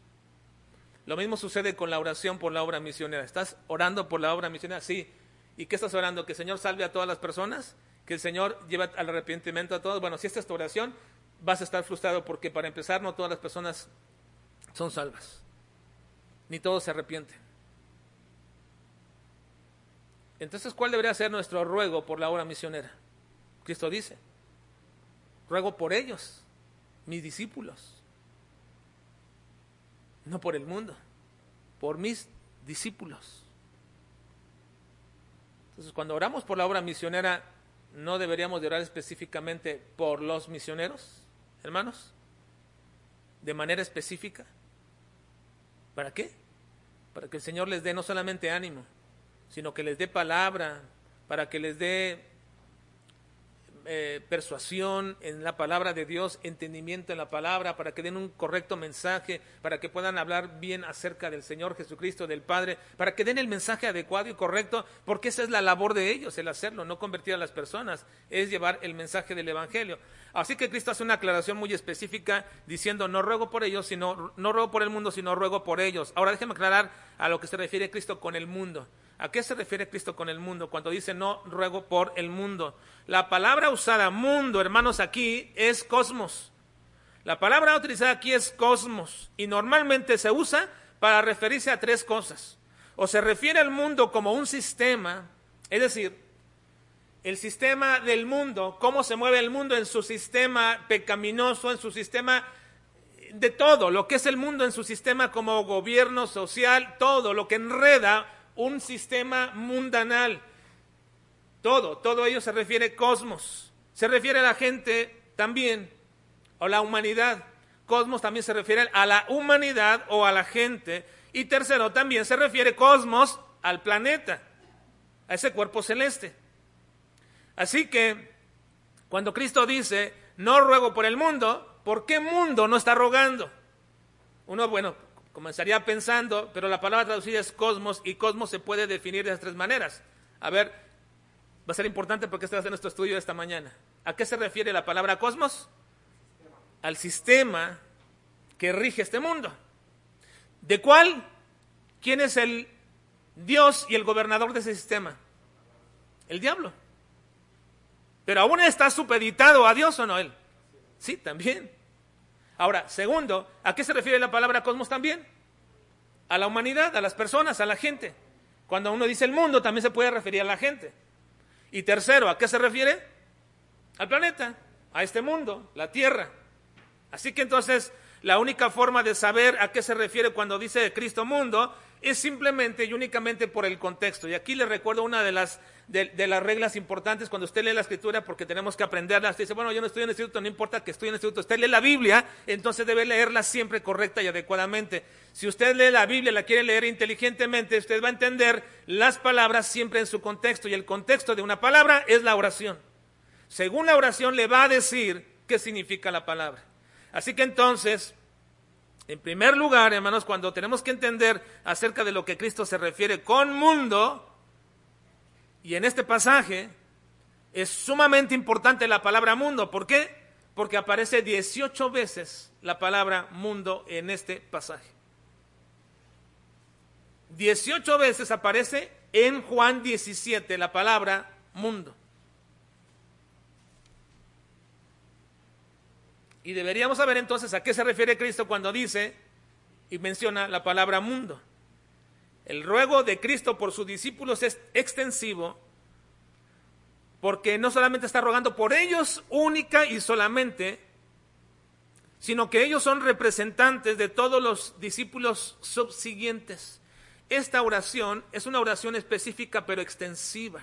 Lo 1.06 1.18
mismo 1.18 1.38
sucede 1.38 1.76
con 1.76 1.90
la 1.90 2.00
oración 2.00 2.38
por 2.38 2.52
la 2.52 2.62
obra 2.62 2.80
misionera. 2.80 3.24
¿Estás 3.24 3.58
orando 3.68 4.08
por 4.10 4.20
la 4.20 4.34
obra 4.34 4.50
misionera? 4.50 4.82
Sí. 4.82 5.10
¿Y 5.56 5.66
qué 5.66 5.76
estás 5.76 5.94
orando? 5.94 6.26
¿Que 6.26 6.34
el 6.34 6.38
Señor 6.38 6.60
salve 6.60 6.84
a 6.84 6.92
todas 6.92 7.08
las 7.08 7.18
personas? 7.18 7.76
¿Que 8.06 8.14
el 8.14 8.20
Señor 8.20 8.60
lleve 8.68 8.90
al 8.96 9.10
arrepentimiento 9.10 9.74
a 9.74 9.82
todos? 9.82 10.00
Bueno, 10.00 10.18
si 10.18 10.28
esta 10.28 10.40
es 10.40 10.46
tu 10.46 10.54
oración, 10.54 10.94
vas 11.42 11.62
a 11.62 11.64
estar 11.64 11.84
frustrado 11.84 12.26
porque 12.26 12.52
para 12.52 12.68
empezar 12.68 13.02
no 13.02 13.14
todas 13.14 13.30
las 13.30 13.40
personas 13.40 13.88
son 14.74 14.92
salvas, 14.92 15.42
ni 16.50 16.60
todos 16.60 16.84
se 16.84 16.92
arrepienten. 16.92 17.38
Entonces, 20.40 20.74
¿cuál 20.74 20.92
debería 20.92 21.14
ser 21.14 21.32
nuestro 21.32 21.64
ruego 21.64 22.06
por 22.06 22.20
la 22.20 22.30
obra 22.30 22.46
misionera? 22.46 22.92
Cristo 23.64 23.90
dice, 23.90 24.18
ruego 25.50 25.78
por 25.78 25.94
ellos, 25.94 26.44
mis 27.06 27.24
discípulos, 27.24 28.02
no 30.26 30.40
por 30.40 30.56
el 30.56 30.66
mundo, 30.66 30.96
por 31.80 31.98
mis 31.98 32.30
discípulos. 32.66 33.44
Entonces, 35.72 35.94
cuando 35.94 36.16
oramos 36.16 36.44
por 36.44 36.58
la 36.58 36.66
obra 36.66 36.82
misionera, 36.82 37.44
¿no 37.94 38.20
deberíamos 38.20 38.62
de 38.62 38.68
orar 38.68 38.82
específicamente 38.82 39.82
por 39.96 40.22
los 40.22 40.50
misioneros? 40.50 41.27
Hermanos? 41.64 42.14
De 43.42 43.54
manera 43.54 43.82
específica. 43.82 44.46
¿Para 45.96 46.14
qué? 46.14 46.32
Para 47.14 47.28
que 47.28 47.38
el 47.38 47.44
Señor 47.44 47.68
les 47.68 47.84
dé 47.84 47.94
no 47.94 48.04
solamente 48.04 48.52
ánimo, 48.52 48.84
sino 49.50 49.74
que 49.74 49.84
les 49.84 49.98
dé 49.98 50.08
palabra, 50.08 50.82
para 51.28 51.50
que 51.50 51.60
les 51.60 51.80
dé 51.80 52.24
eh, 53.88 54.22
persuasión 54.28 55.16
en 55.22 55.44
la 55.44 55.56
palabra 55.56 55.94
de 55.94 56.06
Dios, 56.06 56.40
entendimiento 56.44 57.14
en 57.14 57.18
la 57.18 57.30
palabra, 57.30 57.78
para 57.78 57.94
que 57.94 58.04
den 58.04 58.18
un 58.18 58.28
correcto 58.30 58.76
mensaje, 58.76 59.40
para 59.62 59.80
que 59.80 59.88
puedan 59.88 60.18
hablar 60.18 60.60
bien 60.60 60.84
acerca 60.84 61.30
del 61.30 61.42
Señor 61.42 61.76
Jesucristo, 61.78 62.28
del 62.28 62.42
Padre, 62.42 62.78
para 62.98 63.16
que 63.16 63.24
den 63.24 63.38
el 63.38 63.48
mensaje 63.48 63.88
adecuado 63.88 64.30
y 64.30 64.34
correcto, 64.34 64.86
porque 65.06 65.30
esa 65.30 65.44
es 65.44 65.50
la 65.50 65.62
labor 65.62 65.94
de 65.94 66.12
ellos, 66.12 66.38
el 66.38 66.50
hacerlo, 66.50 66.84
no 66.84 67.00
convertir 67.00 67.34
a 67.34 67.38
las 67.38 67.52
personas, 67.52 68.06
es 68.30 68.50
llevar 68.50 68.78
el 68.82 68.94
mensaje 68.94 69.36
del 69.36 69.48
Evangelio. 69.48 69.98
Así 70.34 70.56
que 70.56 70.70
Cristo 70.70 70.92
hace 70.92 71.04
una 71.04 71.16
aclaración 71.16 71.58
muy 71.58 71.74
específica 71.74 72.46
diciendo, 72.66 73.08
no 73.08 73.22
ruego 73.22 73.50
por 73.50 73.64
ellos, 73.64 73.88
sino, 73.88 74.34
no 74.36 74.52
ruego 74.52 74.70
por 74.70 74.84
el 74.84 74.90
mundo, 74.90 75.12
sino 75.12 75.34
ruego 75.34 75.64
por 75.64 75.80
ellos. 75.80 76.12
Ahora 76.16 76.32
déjeme 76.32 76.52
aclarar 76.52 76.92
a 77.18 77.30
lo 77.30 77.40
que 77.40 77.48
se 77.48 77.58
refiere 77.58 77.90
Cristo 77.90 78.20
con 78.20 78.36
el 78.36 78.48
mundo. 78.48 78.88
¿A 79.20 79.32
qué 79.32 79.42
se 79.42 79.56
refiere 79.56 79.90
Cristo 79.90 80.16
con 80.16 80.30
el 80.30 80.40
mundo 80.40 80.70
cuando 80.70 80.92
dice 80.92 81.14
no 81.14 81.42
ruego 81.46 81.86
por 81.86 82.14
el 82.18 82.30
mundo? 82.30 82.78
La 83.08 83.30
palabra 83.30 83.72
usada 83.72 84.12
mundo, 84.12 84.62
hermanos, 84.62 85.00
aquí 85.00 85.52
es 85.56 85.84
cosmos. 85.84 86.52
La 87.24 87.40
palabra 87.40 87.76
utilizada 87.76 88.12
aquí 88.12 88.34
es 88.34 88.52
cosmos 88.52 89.32
y 89.36 89.48
normalmente 89.48 90.18
se 90.18 90.30
usa 90.30 90.70
para 91.00 91.22
referirse 91.22 91.72
a 91.72 91.80
tres 91.80 92.04
cosas. 92.04 92.58
O 92.96 93.08
se 93.08 93.20
refiere 93.20 93.60
al 93.60 93.72
mundo 93.72 94.12
como 94.12 94.34
un 94.34 94.46
sistema, 94.46 95.28
es 95.70 95.82
decir, 95.82 96.16
el 97.24 97.38
sistema 97.38 98.00
del 98.00 98.26
mundo, 98.26 98.78
cómo 98.80 99.04
se 99.04 99.16
mueve 99.16 99.40
el 99.40 99.50
mundo 99.50 99.76
en 99.76 99.86
su 99.86 100.04
sistema 100.04 100.86
pecaminoso, 100.88 101.72
en 101.72 101.80
su 101.80 101.92
sistema 101.92 102.48
de 103.34 103.50
todo, 103.50 103.92
lo 103.92 104.08
que 104.08 104.16
es 104.16 104.26
el 104.28 104.38
mundo 104.38 104.64
en 104.64 104.72
su 104.72 104.84
sistema 104.84 105.32
como 105.32 105.64
gobierno 105.66 106.28
social, 106.28 106.96
todo 106.98 107.34
lo 107.34 107.48
que 107.48 107.56
enreda 107.56 108.37
un 108.58 108.82
sistema 108.82 109.52
mundanal. 109.54 110.42
Todo, 111.62 112.00
todo 112.00 112.26
ello 112.26 112.42
se 112.42 112.52
refiere 112.52 112.96
cosmos. 112.96 113.72
Se 113.94 114.08
refiere 114.08 114.40
a 114.40 114.44
la 114.44 114.54
gente 114.54 115.32
también, 115.36 115.90
o 116.60 116.68
la 116.68 116.82
humanidad. 116.82 117.46
Cosmos 117.86 118.22
también 118.22 118.44
se 118.44 118.54
refiere 118.54 118.90
a 118.92 119.06
la 119.06 119.26
humanidad 119.30 120.04
o 120.10 120.26
a 120.26 120.32
la 120.34 120.44
gente. 120.44 121.06
Y 121.32 121.46
tercero, 121.46 121.94
también 121.94 122.26
se 122.26 122.36
refiere 122.36 122.76
cosmos 122.76 123.40
al 123.62 123.82
planeta, 123.82 124.42
a 125.28 125.36
ese 125.36 125.52
cuerpo 125.52 125.82
celeste. 125.82 126.36
Así 127.56 127.88
que, 127.88 128.32
cuando 129.10 129.34
Cristo 129.34 129.66
dice, 129.66 130.14
no 130.38 130.60
ruego 130.62 130.94
por 130.94 131.06
el 131.06 131.18
mundo, 131.18 131.80
¿por 131.84 132.06
qué 132.06 132.20
mundo 132.20 132.68
no 132.68 132.76
está 132.78 132.94
rogando? 132.94 133.52
Uno, 134.48 134.68
bueno, 134.68 134.96
comenzaría 135.38 135.86
pensando, 135.86 136.50
pero 136.52 136.68
la 136.68 136.82
palabra 136.82 137.06
traducida 137.06 137.40
es 137.40 137.52
cosmos 137.52 138.02
y 138.04 138.16
cosmos 138.16 138.50
se 138.50 138.58
puede 138.58 138.88
definir 138.88 139.24
de 139.24 139.30
esas 139.30 139.40
tres 139.40 139.54
maneras. 139.54 140.02
A 140.40 140.50
ver, 140.50 140.70
va 140.70 141.74
a 141.74 141.74
ser 141.76 141.86
importante 141.86 142.28
porque 142.28 142.46
este 142.46 142.60
va 142.60 142.66
a 142.66 142.70
nuestro 142.70 142.88
estudio 142.88 143.16
esta 143.20 143.36
mañana. 143.36 143.72
¿A 144.04 144.16
qué 144.16 144.26
se 144.26 144.36
refiere 144.36 144.74
la 144.74 144.84
palabra 144.84 145.20
cosmos? 145.20 145.70
Al 146.82 146.98
sistema 146.98 147.78
que 148.58 148.72
rige 148.72 149.04
este 149.04 149.20
mundo. 149.20 149.54
¿De 150.62 150.82
cuál? 150.82 151.24
¿Quién 152.02 152.20
es 152.20 152.36
el 152.36 152.68
Dios 153.36 153.86
y 153.90 153.94
el 153.94 154.06
gobernador 154.06 154.54
de 154.54 154.62
ese 154.62 154.74
sistema? 154.74 155.18
El 156.30 156.40
diablo. 156.40 156.74
Pero 158.26 158.42
aún 158.42 158.60
está 158.60 158.90
supeditado 158.90 159.68
a 159.68 159.76
Dios 159.76 160.00
o 160.00 160.08
no 160.08 160.18
él. 160.18 160.34
Sí, 160.98 161.16
también. 161.16 161.77
Ahora, 162.58 162.88
segundo, 162.90 163.50
¿a 163.64 163.76
qué 163.76 163.84
se 163.84 163.94
refiere 163.94 164.20
la 164.20 164.32
palabra 164.32 164.64
cosmos 164.64 164.90
también? 164.90 165.26
A 166.30 166.38
la 166.38 166.48
humanidad, 166.48 166.96
a 166.96 167.02
las 167.02 167.14
personas, 167.14 167.62
a 167.62 167.66
la 167.66 167.76
gente. 167.76 168.14
Cuando 168.66 168.92
uno 168.92 169.06
dice 169.06 169.26
el 169.26 169.32
mundo, 169.32 169.62
también 169.62 169.84
se 169.84 169.92
puede 169.92 170.12
referir 170.12 170.42
a 170.42 170.46
la 170.46 170.58
gente. 170.58 170.92
Y 171.72 171.84
tercero, 171.84 172.30
¿a 172.30 172.38
qué 172.38 172.48
se 172.48 172.58
refiere? 172.58 173.02
Al 173.98 174.08
planeta, 174.08 174.56
a 174.94 175.04
este 175.04 175.22
mundo, 175.22 175.72
la 175.76 175.92
Tierra. 175.92 176.30
Así 177.12 177.32
que 177.34 177.44
entonces, 177.44 177.94
la 178.24 178.40
única 178.40 178.70
forma 178.70 179.04
de 179.04 179.16
saber 179.16 179.58
a 179.60 179.72
qué 179.72 179.82
se 179.82 179.94
refiere 179.94 180.32
cuando 180.32 180.60
dice 180.60 180.92
Cristo 180.94 181.26
mundo 181.26 181.74
es 182.02 182.18
simplemente 182.18 182.86
y 182.86 182.94
únicamente 182.94 183.48
por 183.48 183.66
el 183.66 183.80
contexto. 183.80 184.28
Y 184.28 184.34
aquí 184.34 184.56
le 184.56 184.66
recuerdo 184.66 185.04
una 185.04 185.24
de 185.24 185.32
las, 185.32 185.60
de, 185.88 186.28
las 186.28 186.44
reglas 186.44 186.76
importantes 186.76 187.30
cuando 187.30 187.46
usted 187.46 187.64
lee 187.64 187.74
la 187.74 187.82
escritura, 187.82 188.26
porque 188.26 188.46
tenemos 188.46 188.76
que 188.76 188.84
aprenderla. 188.84 189.30
Usted 189.30 189.46
dice, 189.46 189.54
bueno, 189.54 189.72
yo 189.72 189.80
no 189.80 189.88
estoy 189.88 190.04
en 190.04 190.10
el 190.10 190.12
instituto, 190.12 190.42
no 190.42 190.48
importa 190.48 190.84
que 190.84 190.92
estoy 190.92 191.08
en 191.08 191.14
el 191.14 191.16
instituto. 191.16 191.42
Usted 191.42 191.58
lee 191.58 191.68
la 191.68 191.80
Biblia, 191.80 192.26
entonces 192.46 192.86
debe 192.86 193.06
leerla 193.06 193.42
siempre 193.42 193.82
correcta 193.82 194.22
y 194.22 194.28
adecuadamente. 194.28 195.04
Si 195.32 195.48
usted 195.48 195.76
lee 195.76 195.92
la 195.92 196.06
Biblia, 196.06 196.32
la 196.32 196.44
quiere 196.44 196.64
leer 196.64 196.84
inteligentemente, 196.84 197.78
usted 197.78 198.04
va 198.04 198.08
a 198.08 198.12
entender 198.12 198.64
las 198.86 199.18
palabras 199.18 199.68
siempre 199.68 200.02
en 200.02 200.08
su 200.08 200.20
contexto. 200.20 200.68
Y 200.68 200.74
el 200.74 200.84
contexto 200.84 201.36
de 201.36 201.42
una 201.42 201.62
palabra 201.62 202.04
es 202.08 202.22
la 202.24 202.36
oración. 202.36 202.78
Según 203.48 203.86
la 203.86 203.96
oración 203.96 204.36
le 204.36 204.48
va 204.48 204.64
a 204.64 204.68
decir 204.68 205.26
qué 205.48 205.58
significa 205.58 206.12
la 206.12 206.26
palabra. 206.26 206.64
Así 207.14 207.34
que 207.34 207.44
entonces, 207.44 208.14
en 209.08 209.20
primer 209.20 209.56
lugar, 209.56 209.94
hermanos, 209.94 210.26
cuando 210.26 210.52
tenemos 210.52 210.82
que 210.82 210.92
entender 210.92 211.42
acerca 211.64 212.04
de 212.04 212.12
lo 212.12 212.26
que 212.26 212.38
Cristo 212.38 212.66
se 212.66 212.78
refiere 212.78 213.22
con 213.22 213.54
mundo, 213.54 214.27
y 215.68 215.76
en 215.76 215.84
este 215.84 216.06
pasaje 216.06 216.70
es 217.52 217.68
sumamente 217.68 218.34
importante 218.34 218.88
la 218.88 219.02
palabra 219.02 219.36
mundo. 219.36 219.70
¿Por 219.70 219.86
qué? 219.86 220.10
Porque 220.56 220.78
aparece 220.78 221.22
18 221.22 221.92
veces 221.92 222.54
la 222.62 222.80
palabra 222.80 223.28
mundo 223.32 223.84
en 223.90 224.10
este 224.10 224.38
pasaje. 224.38 224.88
18 227.36 227.98
veces 227.98 228.32
aparece 228.32 228.90
en 229.12 229.42
Juan 229.42 229.84
17 229.84 230.58
la 230.58 230.72
palabra 230.72 231.30
mundo. 231.54 231.94
Y 236.44 236.54
deberíamos 236.54 236.98
saber 236.98 237.18
entonces 237.18 237.54
a 237.54 237.62
qué 237.62 237.74
se 237.74 237.84
refiere 237.84 238.18
Cristo 238.18 238.48
cuando 238.48 238.72
dice 238.72 239.18
y 239.90 240.00
menciona 240.00 240.48
la 240.48 240.64
palabra 240.64 241.02
mundo. 241.02 241.42
El 242.48 242.64
ruego 242.64 243.04
de 243.04 243.20
Cristo 243.20 243.58
por 243.58 243.74
sus 243.74 243.86
discípulos 243.86 244.42
es 244.42 244.58
extensivo 244.74 245.60
porque 247.20 247.58
no 247.58 247.72
solamente 247.72 248.08
está 248.08 248.22
rogando 248.22 248.56
por 248.56 248.72
ellos 248.72 249.22
única 249.28 249.86
y 249.86 250.00
solamente, 250.00 250.80
sino 252.20 252.50
que 252.50 252.64
ellos 252.64 252.82
son 252.82 253.02
representantes 253.02 253.98
de 253.98 254.08
todos 254.08 254.42
los 254.42 254.80
discípulos 254.80 255.58
subsiguientes. 255.60 256.80
Esta 257.28 257.62
oración 257.62 258.24
es 258.32 258.46
una 258.46 258.62
oración 258.62 258.96
específica 258.96 259.66
pero 259.66 259.82
extensiva. 259.82 260.62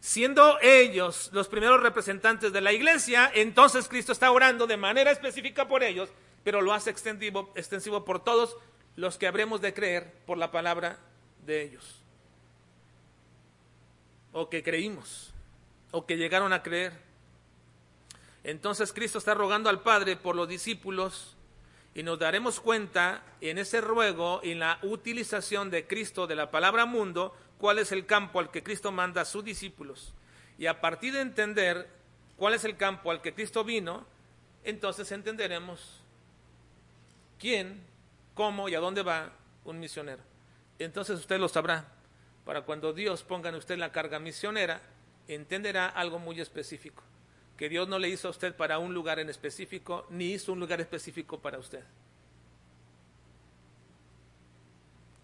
Siendo 0.00 0.58
ellos 0.60 1.30
los 1.32 1.46
primeros 1.46 1.80
representantes 1.80 2.52
de 2.52 2.60
la 2.60 2.72
iglesia, 2.72 3.30
entonces 3.32 3.86
Cristo 3.86 4.10
está 4.10 4.32
orando 4.32 4.66
de 4.66 4.76
manera 4.76 5.12
específica 5.12 5.68
por 5.68 5.84
ellos, 5.84 6.08
pero 6.42 6.60
lo 6.60 6.72
hace 6.72 6.90
extensivo, 6.90 7.52
extensivo 7.54 8.04
por 8.04 8.24
todos 8.24 8.56
los 8.98 9.16
que 9.16 9.28
habremos 9.28 9.60
de 9.60 9.72
creer 9.72 10.12
por 10.26 10.38
la 10.38 10.50
palabra 10.50 10.98
de 11.46 11.62
ellos. 11.62 12.00
O 14.32 14.50
que 14.50 14.64
creímos, 14.64 15.32
o 15.92 16.04
que 16.04 16.16
llegaron 16.16 16.52
a 16.52 16.64
creer. 16.64 16.94
Entonces 18.42 18.92
Cristo 18.92 19.18
está 19.18 19.34
rogando 19.34 19.70
al 19.70 19.82
Padre 19.82 20.16
por 20.16 20.34
los 20.34 20.48
discípulos 20.48 21.36
y 21.94 22.02
nos 22.02 22.18
daremos 22.18 22.58
cuenta 22.58 23.22
en 23.40 23.58
ese 23.58 23.80
ruego 23.80 24.40
y 24.42 24.50
en 24.50 24.58
la 24.58 24.80
utilización 24.82 25.70
de 25.70 25.86
Cristo 25.86 26.26
de 26.26 26.34
la 26.34 26.50
palabra 26.50 26.84
mundo 26.84 27.36
cuál 27.58 27.78
es 27.78 27.92
el 27.92 28.04
campo 28.04 28.40
al 28.40 28.50
que 28.50 28.64
Cristo 28.64 28.90
manda 28.90 29.20
a 29.20 29.26
sus 29.26 29.44
discípulos. 29.44 30.12
Y 30.58 30.66
a 30.66 30.80
partir 30.80 31.12
de 31.12 31.20
entender 31.20 31.88
cuál 32.36 32.54
es 32.54 32.64
el 32.64 32.76
campo 32.76 33.12
al 33.12 33.22
que 33.22 33.32
Cristo 33.32 33.62
vino, 33.62 34.04
entonces 34.64 35.12
entenderemos 35.12 36.00
quién, 37.38 37.86
cómo 38.38 38.68
y 38.68 38.76
a 38.76 38.78
dónde 38.78 39.02
va 39.02 39.32
un 39.64 39.80
misionero. 39.80 40.22
Entonces 40.78 41.18
usted 41.18 41.40
lo 41.40 41.48
sabrá. 41.48 41.88
Para 42.44 42.62
cuando 42.62 42.92
Dios 42.92 43.24
ponga 43.24 43.48
en 43.48 43.56
usted 43.56 43.76
la 43.76 43.90
carga 43.90 44.20
misionera, 44.20 44.80
entenderá 45.26 45.88
algo 45.88 46.20
muy 46.20 46.40
específico. 46.40 47.02
Que 47.56 47.68
Dios 47.68 47.88
no 47.88 47.98
le 47.98 48.08
hizo 48.08 48.28
a 48.28 48.30
usted 48.30 48.54
para 48.54 48.78
un 48.78 48.94
lugar 48.94 49.18
en 49.18 49.28
específico, 49.28 50.06
ni 50.10 50.26
hizo 50.26 50.52
un 50.52 50.60
lugar 50.60 50.80
específico 50.80 51.40
para 51.40 51.58
usted. 51.58 51.82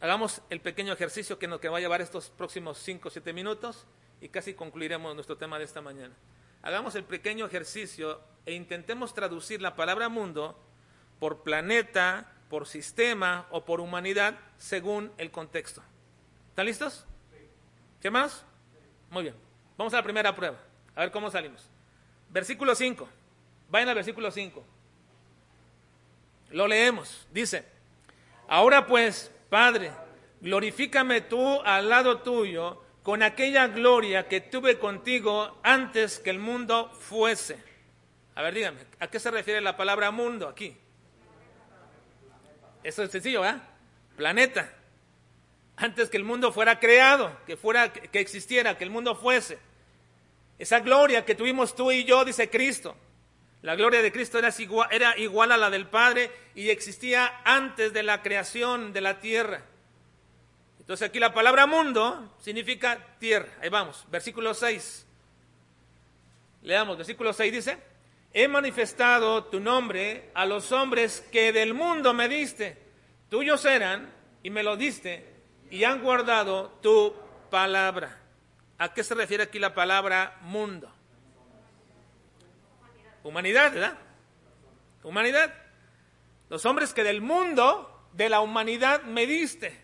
Hagamos 0.00 0.42
el 0.50 0.60
pequeño 0.60 0.92
ejercicio 0.92 1.38
que 1.38 1.46
nos 1.46 1.60
va 1.60 1.76
a 1.76 1.80
llevar 1.80 2.00
estos 2.00 2.30
próximos 2.30 2.78
5 2.78 3.06
o 3.06 3.10
7 3.12 3.32
minutos 3.32 3.86
y 4.20 4.28
casi 4.28 4.54
concluiremos 4.54 5.14
nuestro 5.14 5.36
tema 5.36 5.56
de 5.60 5.66
esta 5.66 5.80
mañana. 5.80 6.16
Hagamos 6.62 6.96
el 6.96 7.04
pequeño 7.04 7.46
ejercicio 7.46 8.20
e 8.44 8.54
intentemos 8.54 9.14
traducir 9.14 9.62
la 9.62 9.76
palabra 9.76 10.08
mundo 10.08 10.58
por 11.20 11.44
planeta, 11.44 12.33
por 12.54 12.68
sistema 12.68 13.48
o 13.50 13.64
por 13.64 13.80
humanidad 13.80 14.38
según 14.58 15.10
el 15.18 15.32
contexto. 15.32 15.82
¿Están 16.50 16.66
listos? 16.66 17.04
¿Qué 18.00 18.12
más? 18.12 18.44
Muy 19.10 19.24
bien. 19.24 19.34
Vamos 19.76 19.92
a 19.92 19.96
la 19.96 20.04
primera 20.04 20.36
prueba. 20.36 20.56
A 20.94 21.00
ver 21.00 21.10
cómo 21.10 21.32
salimos. 21.32 21.68
Versículo 22.30 22.76
5. 22.76 23.08
Vayan 23.70 23.88
al 23.88 23.96
versículo 23.96 24.30
5. 24.30 24.64
Lo 26.50 26.68
leemos. 26.68 27.26
Dice, 27.32 27.64
ahora 28.46 28.86
pues, 28.86 29.32
Padre, 29.50 29.90
glorifícame 30.40 31.22
tú 31.22 31.60
al 31.62 31.88
lado 31.88 32.20
tuyo 32.20 32.84
con 33.02 33.24
aquella 33.24 33.66
gloria 33.66 34.28
que 34.28 34.40
tuve 34.40 34.78
contigo 34.78 35.58
antes 35.64 36.20
que 36.20 36.30
el 36.30 36.38
mundo 36.38 36.92
fuese. 37.00 37.60
A 38.36 38.42
ver, 38.42 38.54
dígame, 38.54 38.78
¿a 39.00 39.08
qué 39.08 39.18
se 39.18 39.32
refiere 39.32 39.60
la 39.60 39.76
palabra 39.76 40.12
mundo 40.12 40.46
aquí? 40.46 40.76
Eso 42.84 43.02
es 43.02 43.10
sencillo, 43.10 43.44
¿eh? 43.44 43.56
Planeta. 44.16 44.70
Antes 45.76 46.08
que 46.08 46.16
el 46.16 46.24
mundo 46.24 46.52
fuera 46.52 46.78
creado, 46.78 47.36
que 47.46 47.56
fuera 47.56 47.92
que 47.92 48.20
existiera, 48.20 48.78
que 48.78 48.84
el 48.84 48.90
mundo 48.90 49.16
fuese. 49.16 49.58
Esa 50.58 50.78
gloria 50.80 51.24
que 51.24 51.34
tuvimos 51.34 51.74
tú 51.74 51.90
y 51.90 52.04
yo, 52.04 52.24
dice 52.24 52.48
Cristo. 52.48 52.96
La 53.62 53.74
gloria 53.74 54.02
de 54.02 54.12
Cristo 54.12 54.38
era 54.38 54.52
igual, 54.58 54.88
era 54.92 55.18
igual 55.18 55.50
a 55.50 55.56
la 55.56 55.70
del 55.70 55.86
Padre 55.86 56.30
y 56.54 56.68
existía 56.68 57.40
antes 57.44 57.92
de 57.94 58.02
la 58.02 58.22
creación 58.22 58.92
de 58.92 59.00
la 59.00 59.18
tierra. 59.18 59.62
Entonces 60.80 61.08
aquí 61.08 61.18
la 61.18 61.32
palabra 61.32 61.66
mundo 61.66 62.36
significa 62.38 63.16
tierra. 63.18 63.48
Ahí 63.62 63.70
vamos, 63.70 64.04
versículo 64.10 64.52
6. 64.52 65.06
Leamos, 66.62 66.98
versículo 66.98 67.32
6 67.32 67.52
dice, 67.52 67.78
he 68.34 68.48
manifestado 68.48 69.44
tu 69.44 69.60
nombre 69.60 70.30
a 70.34 70.44
los 70.44 70.72
hombres 70.72 71.24
que 71.30 71.52
del 71.52 71.72
mundo 71.72 72.12
me 72.12 72.28
diste. 72.28 72.76
Tuyos 73.30 73.64
eran 73.64 74.12
y 74.42 74.50
me 74.50 74.64
lo 74.64 74.76
diste 74.76 75.32
y 75.70 75.84
han 75.84 76.02
guardado 76.02 76.68
tu 76.82 77.14
palabra. 77.48 78.20
¿A 78.76 78.92
qué 78.92 79.04
se 79.04 79.14
refiere 79.14 79.44
aquí 79.44 79.60
la 79.60 79.72
palabra 79.72 80.36
mundo? 80.42 80.92
Humanidad, 83.22 83.72
¿verdad? 83.72 83.98
Humanidad. 85.04 85.54
Los 86.50 86.66
hombres 86.66 86.92
que 86.92 87.04
del 87.04 87.20
mundo, 87.20 88.08
de 88.12 88.28
la 88.28 88.40
humanidad 88.40 89.04
me 89.04 89.26
diste. 89.26 89.80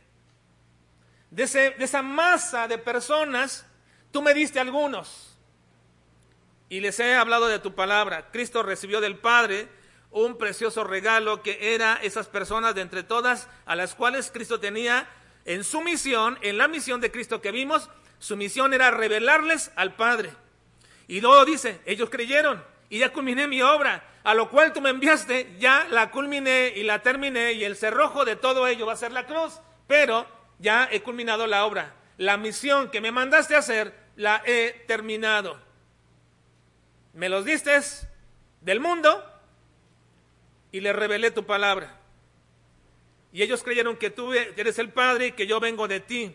De, 1.30 1.46
de 1.46 1.84
esa 1.84 2.02
masa 2.02 2.66
de 2.66 2.78
personas, 2.78 3.64
tú 4.10 4.22
me 4.22 4.34
diste 4.34 4.58
algunos. 4.58 5.29
Y 6.70 6.80
les 6.80 6.98
he 7.00 7.14
hablado 7.16 7.48
de 7.48 7.58
tu 7.58 7.74
palabra. 7.74 8.30
Cristo 8.30 8.62
recibió 8.62 9.02
del 9.02 9.18
Padre 9.18 9.68
un 10.12 10.38
precioso 10.38 10.84
regalo 10.84 11.42
que 11.42 11.74
era 11.74 11.98
esas 12.02 12.28
personas 12.28 12.74
de 12.74 12.80
entre 12.80 13.02
todas 13.02 13.48
a 13.66 13.76
las 13.76 13.94
cuales 13.94 14.30
Cristo 14.32 14.60
tenía 14.60 15.08
en 15.44 15.64
su 15.64 15.80
misión, 15.80 16.38
en 16.42 16.58
la 16.58 16.68
misión 16.68 17.00
de 17.00 17.10
Cristo 17.10 17.40
que 17.40 17.50
vimos, 17.50 17.90
su 18.20 18.36
misión 18.36 18.72
era 18.72 18.90
revelarles 18.90 19.72
al 19.74 19.94
Padre. 19.94 20.30
Y 21.08 21.20
luego 21.20 21.44
dice, 21.44 21.80
ellos 21.86 22.08
creyeron 22.08 22.62
y 22.88 23.00
ya 23.00 23.12
culminé 23.12 23.48
mi 23.48 23.62
obra, 23.62 24.04
a 24.22 24.34
lo 24.34 24.48
cual 24.48 24.72
tú 24.72 24.80
me 24.80 24.90
enviaste, 24.90 25.56
ya 25.58 25.86
la 25.90 26.10
culminé 26.10 26.72
y 26.76 26.84
la 26.84 27.02
terminé 27.02 27.52
y 27.52 27.64
el 27.64 27.76
cerrojo 27.76 28.24
de 28.24 28.36
todo 28.36 28.68
ello 28.68 28.86
va 28.86 28.92
a 28.92 28.96
ser 28.96 29.10
la 29.10 29.26
cruz, 29.26 29.60
pero 29.88 30.24
ya 30.60 30.88
he 30.90 31.02
culminado 31.02 31.48
la 31.48 31.64
obra. 31.64 31.94
La 32.16 32.36
misión 32.36 32.90
que 32.90 33.00
me 33.00 33.10
mandaste 33.10 33.56
a 33.56 33.60
hacer, 33.60 33.92
la 34.14 34.42
he 34.44 34.84
terminado. 34.86 35.69
Me 37.14 37.28
los 37.28 37.44
diste 37.44 37.78
del 38.60 38.80
mundo 38.80 39.24
y 40.72 40.80
le 40.80 40.92
revelé 40.92 41.30
tu 41.30 41.44
palabra. 41.44 41.98
Y 43.32 43.42
ellos 43.42 43.62
creyeron 43.62 43.96
que 43.96 44.10
tú 44.10 44.32
eres 44.32 44.78
el 44.78 44.90
Padre 44.90 45.28
y 45.28 45.32
que 45.32 45.46
yo 45.46 45.60
vengo 45.60 45.88
de 45.88 46.00
ti. 46.00 46.34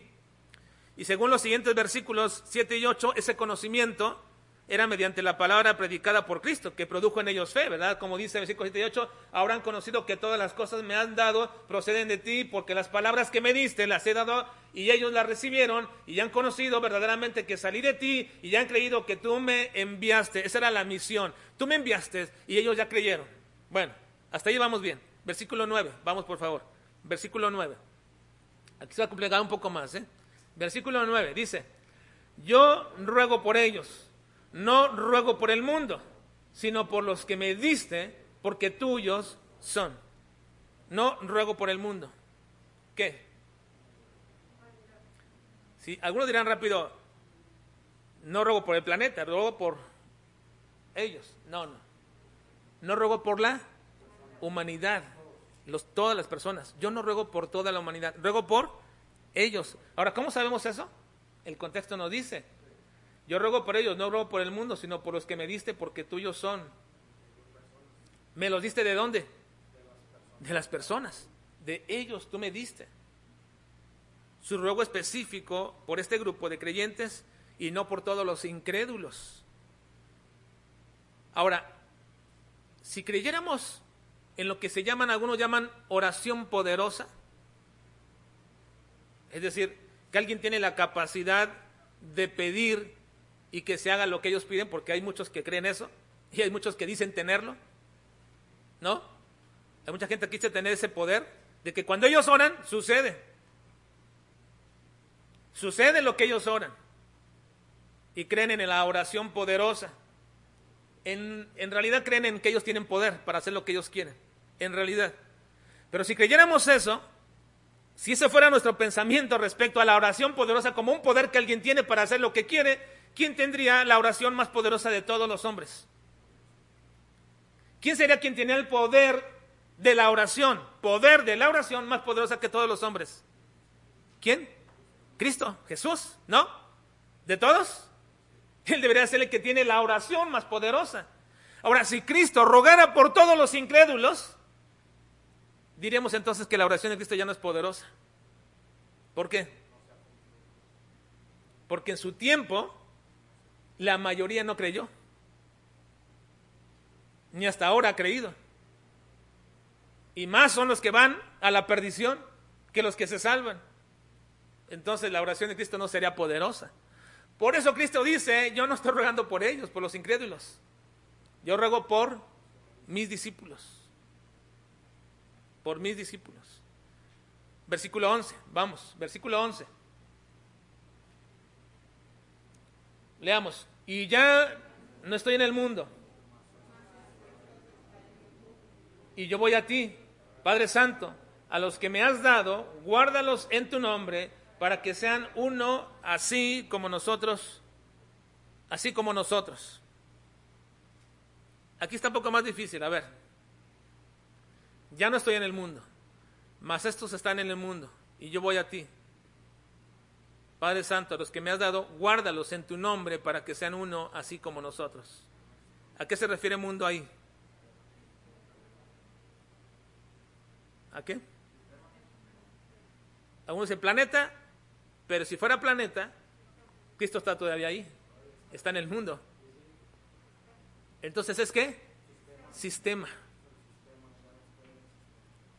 Y 0.96 1.04
según 1.04 1.30
los 1.30 1.42
siguientes 1.42 1.74
versículos 1.74 2.42
7 2.46 2.78
y 2.78 2.86
8, 2.86 3.14
ese 3.16 3.36
conocimiento 3.36 4.22
era 4.68 4.88
mediante 4.88 5.22
la 5.22 5.38
palabra 5.38 5.76
predicada 5.76 6.26
por 6.26 6.40
Cristo, 6.40 6.74
que 6.74 6.86
produjo 6.86 7.20
en 7.20 7.28
ellos 7.28 7.52
fe, 7.52 7.68
¿verdad? 7.68 7.98
Como 7.98 8.16
dice 8.16 8.38
el 8.38 8.42
versículo 8.42 8.66
78, 8.66 9.08
ahora 9.30 9.54
han 9.54 9.60
conocido 9.60 10.06
que 10.06 10.16
todas 10.16 10.38
las 10.38 10.54
cosas 10.54 10.82
me 10.82 10.96
han 10.96 11.14
dado 11.14 11.52
proceden 11.68 12.08
de 12.08 12.18
ti, 12.18 12.42
porque 12.42 12.74
las 12.74 12.88
palabras 12.88 13.30
que 13.30 13.40
me 13.40 13.52
diste 13.52 13.86
las 13.86 14.04
he 14.08 14.14
dado 14.14 14.48
y 14.74 14.90
ellos 14.90 15.12
las 15.12 15.24
recibieron 15.24 15.88
y 16.06 16.18
han 16.18 16.30
conocido 16.30 16.80
verdaderamente 16.80 17.46
que 17.46 17.56
salí 17.56 17.80
de 17.80 17.94
ti 17.94 18.28
y 18.42 18.56
han 18.56 18.66
creído 18.66 19.06
que 19.06 19.16
tú 19.16 19.38
me 19.38 19.70
enviaste. 19.74 20.44
Esa 20.44 20.58
era 20.58 20.70
la 20.72 20.82
misión. 20.82 21.32
Tú 21.56 21.68
me 21.68 21.76
enviaste 21.76 22.28
y 22.48 22.58
ellos 22.58 22.76
ya 22.76 22.88
creyeron. 22.88 23.26
Bueno, 23.70 23.92
hasta 24.32 24.50
ahí 24.50 24.58
vamos 24.58 24.82
bien. 24.82 25.00
Versículo 25.24 25.66
9, 25.66 25.92
vamos 26.04 26.24
por 26.24 26.38
favor. 26.38 26.62
Versículo 27.04 27.50
9. 27.52 27.76
Aquí 28.80 28.94
se 28.94 29.02
va 29.02 29.06
a 29.06 29.08
complicar 29.08 29.40
un 29.40 29.48
poco 29.48 29.70
más, 29.70 29.94
¿eh? 29.94 30.04
Versículo 30.56 31.06
9 31.06 31.34
dice, 31.34 31.64
yo 32.42 32.92
ruego 32.98 33.42
por 33.42 33.56
ellos 33.56 34.05
no 34.56 34.88
ruego 34.88 35.38
por 35.38 35.50
el 35.50 35.62
mundo, 35.62 36.00
sino 36.52 36.88
por 36.88 37.04
los 37.04 37.26
que 37.26 37.36
me 37.36 37.54
diste, 37.54 38.16
porque 38.40 38.70
tuyos 38.70 39.38
son. 39.60 39.94
No 40.88 41.16
ruego 41.20 41.58
por 41.58 41.68
el 41.68 41.78
mundo. 41.78 42.10
¿Qué? 42.94 43.26
Si 45.78 45.98
algunos 46.00 46.26
dirán 46.26 46.46
rápido, 46.46 46.90
no 48.24 48.44
ruego 48.44 48.64
por 48.64 48.76
el 48.76 48.82
planeta, 48.82 49.26
ruego 49.26 49.58
por 49.58 49.76
ellos. 50.94 51.36
No, 51.50 51.66
no. 51.66 51.76
No 52.80 52.96
ruego 52.96 53.22
por 53.22 53.40
la 53.40 53.60
humanidad, 54.40 55.04
los, 55.66 55.84
todas 55.92 56.16
las 56.16 56.28
personas. 56.28 56.74
Yo 56.80 56.90
no 56.90 57.02
ruego 57.02 57.30
por 57.30 57.48
toda 57.48 57.72
la 57.72 57.80
humanidad, 57.80 58.14
ruego 58.22 58.46
por 58.46 58.70
ellos. 59.34 59.76
Ahora, 59.96 60.14
¿cómo 60.14 60.30
sabemos 60.30 60.64
eso? 60.64 60.88
El 61.44 61.58
contexto 61.58 61.98
nos 61.98 62.10
dice, 62.10 62.55
yo 63.28 63.38
ruego 63.38 63.64
por 63.64 63.76
ellos, 63.76 63.96
no 63.96 64.08
ruego 64.10 64.28
por 64.28 64.40
el 64.40 64.50
mundo, 64.50 64.76
sino 64.76 65.02
por 65.02 65.14
los 65.14 65.26
que 65.26 65.36
me 65.36 65.46
diste, 65.46 65.74
porque 65.74 66.04
tuyos 66.04 66.36
son. 66.36 66.62
¿Me 68.34 68.50
los 68.50 68.62
diste 68.62 68.84
de 68.84 68.94
dónde? 68.94 69.26
De 70.40 70.54
las 70.54 70.68
personas. 70.68 71.28
De 71.64 71.84
ellos 71.88 72.30
tú 72.30 72.38
me 72.38 72.50
diste. 72.50 72.86
Su 74.40 74.58
ruego 74.58 74.82
específico 74.82 75.74
por 75.86 75.98
este 75.98 76.18
grupo 76.18 76.48
de 76.48 76.58
creyentes 76.58 77.24
y 77.58 77.72
no 77.72 77.88
por 77.88 78.02
todos 78.02 78.24
los 78.24 78.44
incrédulos. 78.44 79.42
Ahora, 81.34 81.72
si 82.82 83.02
creyéramos 83.02 83.82
en 84.36 84.46
lo 84.48 84.60
que 84.60 84.68
se 84.68 84.84
llaman, 84.84 85.10
algunos 85.10 85.38
llaman 85.38 85.70
oración 85.88 86.46
poderosa, 86.46 87.08
es 89.32 89.42
decir, 89.42 89.76
que 90.12 90.18
alguien 90.18 90.40
tiene 90.40 90.60
la 90.60 90.74
capacidad 90.74 91.52
de 92.14 92.28
pedir 92.28 92.94
y 93.50 93.62
que 93.62 93.78
se 93.78 93.90
haga 93.90 94.06
lo 94.06 94.20
que 94.20 94.28
ellos 94.28 94.44
piden, 94.44 94.68
porque 94.68 94.92
hay 94.92 95.00
muchos 95.00 95.30
que 95.30 95.42
creen 95.42 95.66
eso 95.66 95.90
y 96.32 96.42
hay 96.42 96.50
muchos 96.50 96.76
que 96.76 96.86
dicen 96.86 97.12
tenerlo. 97.12 97.56
¿No? 98.80 99.02
Hay 99.86 99.92
mucha 99.92 100.06
gente 100.06 100.26
que 100.26 100.36
dice 100.36 100.50
tener 100.50 100.72
ese 100.72 100.88
poder 100.88 101.26
de 101.64 101.72
que 101.72 101.84
cuando 101.84 102.06
ellos 102.06 102.28
oran, 102.28 102.54
sucede. 102.66 103.16
Sucede 105.54 106.02
lo 106.02 106.16
que 106.16 106.24
ellos 106.24 106.46
oran. 106.46 106.72
Y 108.14 108.26
creen 108.26 108.50
en 108.50 108.68
la 108.68 108.84
oración 108.84 109.30
poderosa. 109.30 109.92
En, 111.04 111.48
en 111.56 111.70
realidad 111.70 112.04
creen 112.04 112.24
en 112.24 112.40
que 112.40 112.48
ellos 112.48 112.64
tienen 112.64 112.84
poder 112.84 113.24
para 113.24 113.38
hacer 113.38 113.52
lo 113.52 113.64
que 113.64 113.72
ellos 113.72 113.88
quieren. 113.88 114.14
En 114.58 114.72
realidad. 114.72 115.14
Pero 115.90 116.04
si 116.04 116.14
creyéramos 116.14 116.68
eso, 116.68 117.02
si 117.94 118.12
ese 118.12 118.28
fuera 118.28 118.50
nuestro 118.50 118.76
pensamiento 118.76 119.38
respecto 119.38 119.80
a 119.80 119.84
la 119.84 119.96
oración 119.96 120.34
poderosa 120.34 120.74
como 120.74 120.92
un 120.92 121.02
poder 121.02 121.30
que 121.30 121.38
alguien 121.38 121.62
tiene 121.62 121.82
para 121.82 122.02
hacer 122.02 122.20
lo 122.20 122.32
que 122.32 122.46
quiere, 122.46 122.80
¿quién 123.16 123.34
tendría 123.34 123.84
la 123.84 123.98
oración 123.98 124.34
más 124.34 124.48
poderosa 124.48 124.90
de 124.90 125.02
todos 125.02 125.28
los 125.28 125.44
hombres? 125.44 125.88
¿Quién 127.80 127.96
sería 127.96 128.20
quien 128.20 128.36
tenía 128.36 128.54
el 128.56 128.68
poder 128.68 129.24
de 129.78 129.94
la 129.94 130.10
oración? 130.10 130.62
Poder 130.80 131.24
de 131.24 131.36
la 131.36 131.48
oración 131.48 131.88
más 131.88 132.02
poderosa 132.02 132.38
que 132.38 132.48
todos 132.48 132.68
los 132.68 132.82
hombres. 132.82 133.24
¿Quién? 134.20 134.48
Cristo, 135.16 135.56
Jesús, 135.66 136.16
¿no? 136.26 136.48
¿De 137.24 137.36
todos? 137.36 137.88
Él 138.66 138.80
debería 138.80 139.06
ser 139.06 139.22
el 139.22 139.30
que 139.30 139.40
tiene 139.40 139.64
la 139.64 139.80
oración 139.80 140.30
más 140.30 140.44
poderosa. 140.44 141.06
Ahora, 141.62 141.84
si 141.84 142.02
Cristo 142.02 142.44
rogara 142.44 142.92
por 142.92 143.12
todos 143.12 143.36
los 143.36 143.54
incrédulos, 143.54 144.36
diríamos 145.76 146.12
entonces 146.14 146.46
que 146.46 146.58
la 146.58 146.66
oración 146.66 146.90
de 146.90 146.96
Cristo 146.96 147.14
ya 147.14 147.24
no 147.24 147.32
es 147.32 147.38
poderosa. 147.38 147.86
¿Por 149.14 149.28
qué? 149.28 149.48
Porque 151.66 151.92
en 151.92 151.96
su 151.96 152.12
tiempo 152.12 152.74
la 153.78 153.98
mayoría 153.98 154.44
no 154.44 154.56
creyó. 154.56 154.88
Ni 157.32 157.46
hasta 157.46 157.66
ahora 157.66 157.90
ha 157.90 157.96
creído. 157.96 158.32
Y 160.14 160.26
más 160.26 160.52
son 160.52 160.68
los 160.68 160.80
que 160.80 160.90
van 160.90 161.18
a 161.40 161.50
la 161.50 161.66
perdición 161.66 162.18
que 162.72 162.82
los 162.82 162.96
que 162.96 163.06
se 163.06 163.18
salvan. 163.18 163.60
Entonces 164.68 165.12
la 165.12 165.22
oración 165.22 165.50
de 165.50 165.56
Cristo 165.56 165.78
no 165.78 165.88
sería 165.88 166.14
poderosa. 166.14 166.70
Por 167.38 167.54
eso 167.54 167.74
Cristo 167.74 168.02
dice, 168.02 168.52
yo 168.54 168.66
no 168.66 168.74
estoy 168.74 168.92
rogando 168.92 169.28
por 169.28 169.44
ellos, 169.44 169.68
por 169.68 169.82
los 169.82 169.94
incrédulos. 169.94 170.58
Yo 171.44 171.56
ruego 171.56 171.86
por 171.86 172.18
mis 172.86 173.08
discípulos. 173.08 173.82
Por 175.62 175.78
mis 175.78 175.96
discípulos. 175.96 176.62
Versículo 177.66 178.10
11, 178.10 178.34
vamos, 178.52 178.94
versículo 178.98 179.42
11. 179.42 179.66
Leamos. 183.20 183.66
Y 183.86 184.06
ya 184.08 184.56
no 185.04 185.16
estoy 185.16 185.34
en 185.34 185.42
el 185.42 185.52
mundo. 185.52 185.88
Y 189.16 189.28
yo 189.28 189.38
voy 189.38 189.54
a 189.54 189.66
ti, 189.66 189.96
Padre 190.42 190.68
Santo, 190.68 191.14
a 191.48 191.58
los 191.58 191.78
que 191.78 191.88
me 191.88 192.02
has 192.02 192.22
dado, 192.22 192.64
guárdalos 192.84 193.48
en 193.50 193.70
tu 193.70 193.80
nombre, 193.80 194.30
para 194.58 194.82
que 194.82 194.94
sean 194.94 195.28
uno 195.34 195.88
así 196.02 196.66
como 196.70 196.88
nosotros, 196.88 197.62
así 198.68 198.92
como 198.92 199.12
nosotros. 199.12 199.80
Aquí 201.78 201.96
está 201.96 202.08
un 202.08 202.14
poco 202.14 202.30
más 202.30 202.44
difícil, 202.44 202.82
a 202.82 202.88
ver. 202.88 203.04
Ya 204.92 205.10
no 205.10 205.16
estoy 205.16 205.34
en 205.34 205.42
el 205.42 205.52
mundo, 205.52 205.82
mas 206.60 206.84
estos 206.84 207.12
están 207.12 207.38
en 207.38 207.50
el 207.50 207.56
mundo, 207.56 207.90
y 208.18 208.30
yo 208.30 208.40
voy 208.40 208.56
a 208.56 208.68
ti. 208.68 208.86
Padre 210.58 210.84
Santo, 210.84 211.18
los 211.18 211.30
que 211.30 211.40
me 211.40 211.50
has 211.50 211.58
dado, 211.58 211.84
guárdalos 211.98 212.52
en 212.52 212.62
tu 212.62 212.76
nombre 212.76 213.18
para 213.18 213.44
que 213.44 213.54
sean 213.54 213.74
uno 213.74 214.10
así 214.14 214.38
como 214.38 214.62
nosotros. 214.62 215.22
¿A 215.98 216.06
qué 216.06 216.16
se 216.16 216.26
refiere 216.26 216.56
mundo 216.56 216.86
ahí? 216.86 217.06
¿A 220.92 221.02
qué? 221.04 221.20
Algunos 223.46 223.68
dicen 223.68 223.80
planeta, 223.80 224.32
pero 225.06 225.24
si 225.24 225.36
fuera 225.36 225.60
planeta, 225.60 226.10
Cristo 226.96 227.18
está 227.18 227.36
todavía 227.36 227.68
ahí, 227.68 227.86
está 228.50 228.70
en 228.70 228.78
el 228.78 228.88
mundo. 228.88 229.20
Entonces 231.02 231.38
es 231.38 231.52
qué? 231.52 231.78
Sistema. 232.50 233.08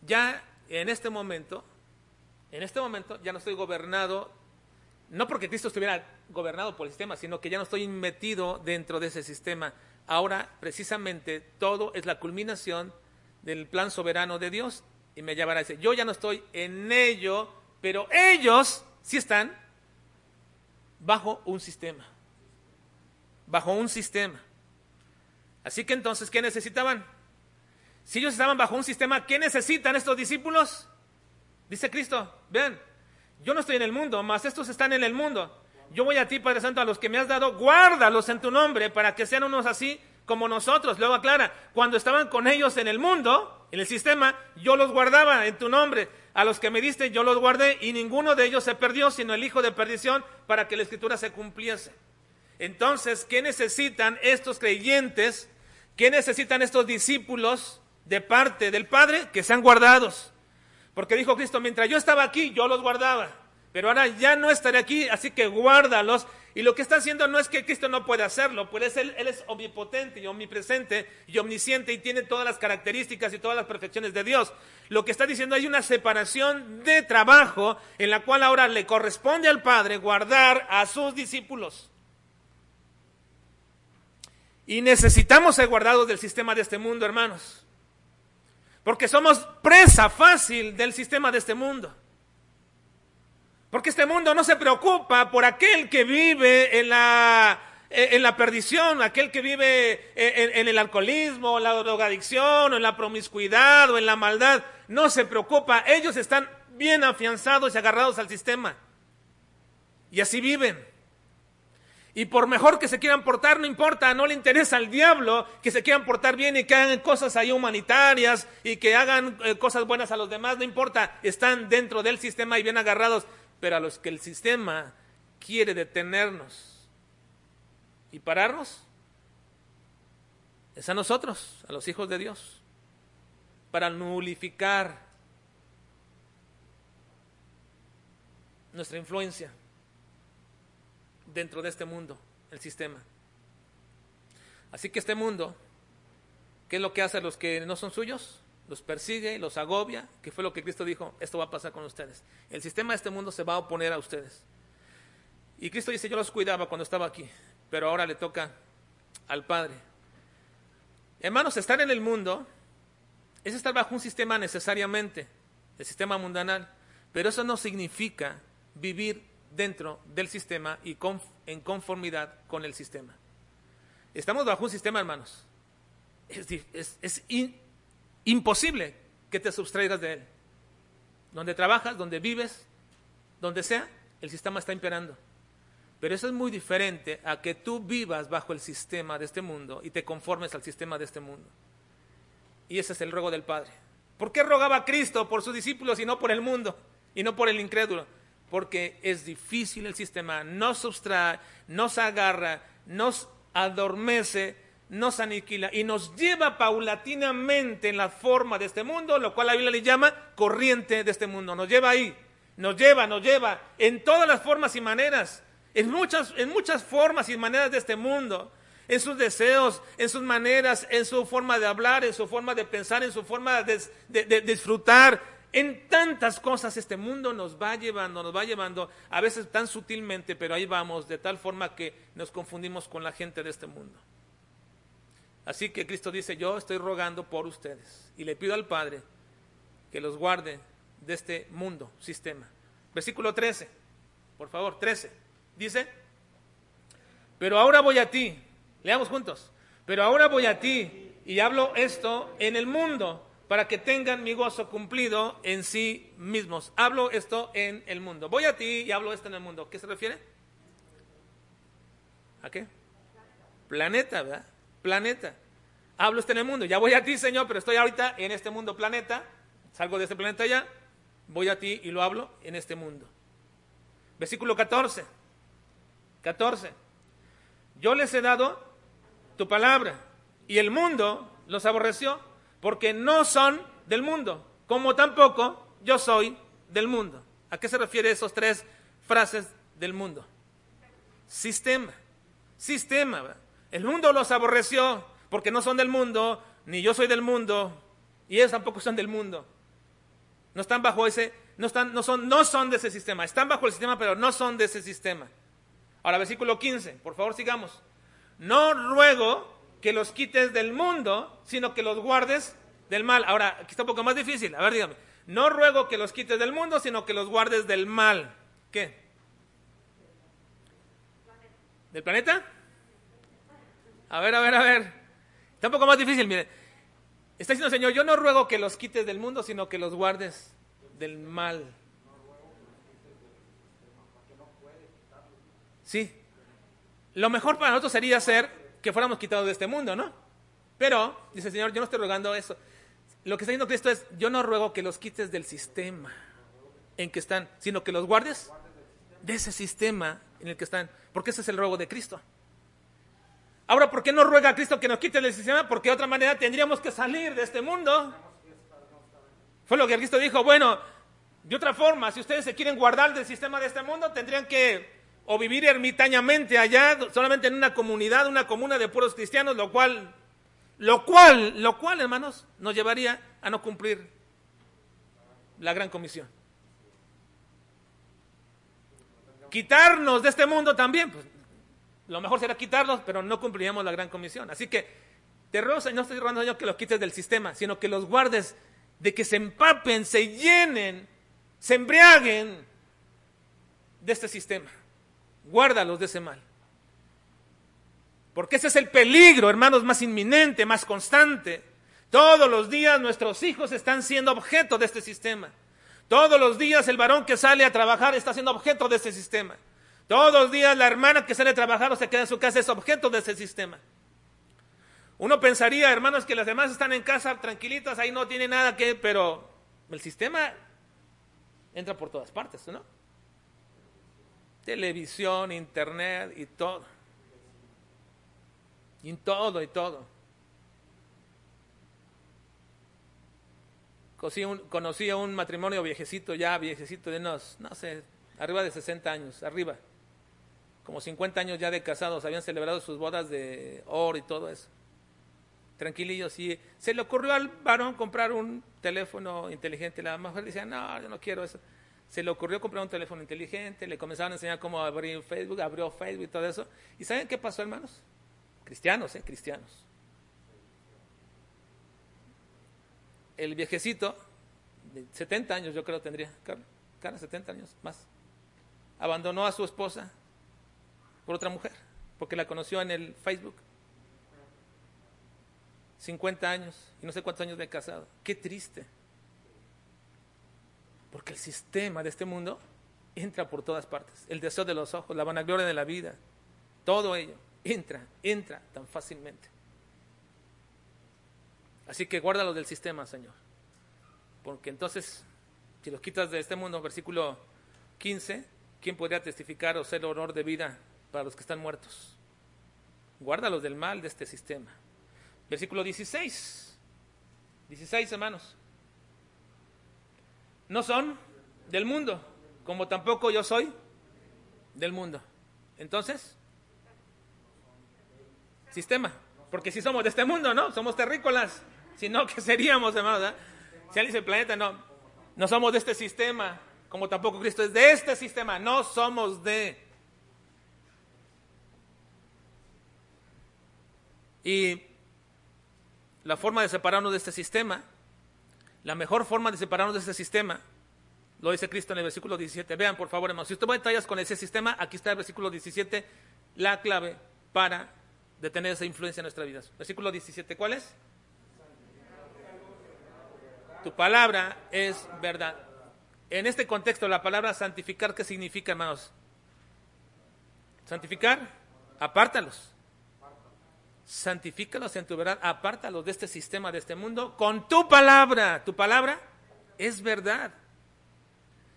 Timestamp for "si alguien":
523.92-524.14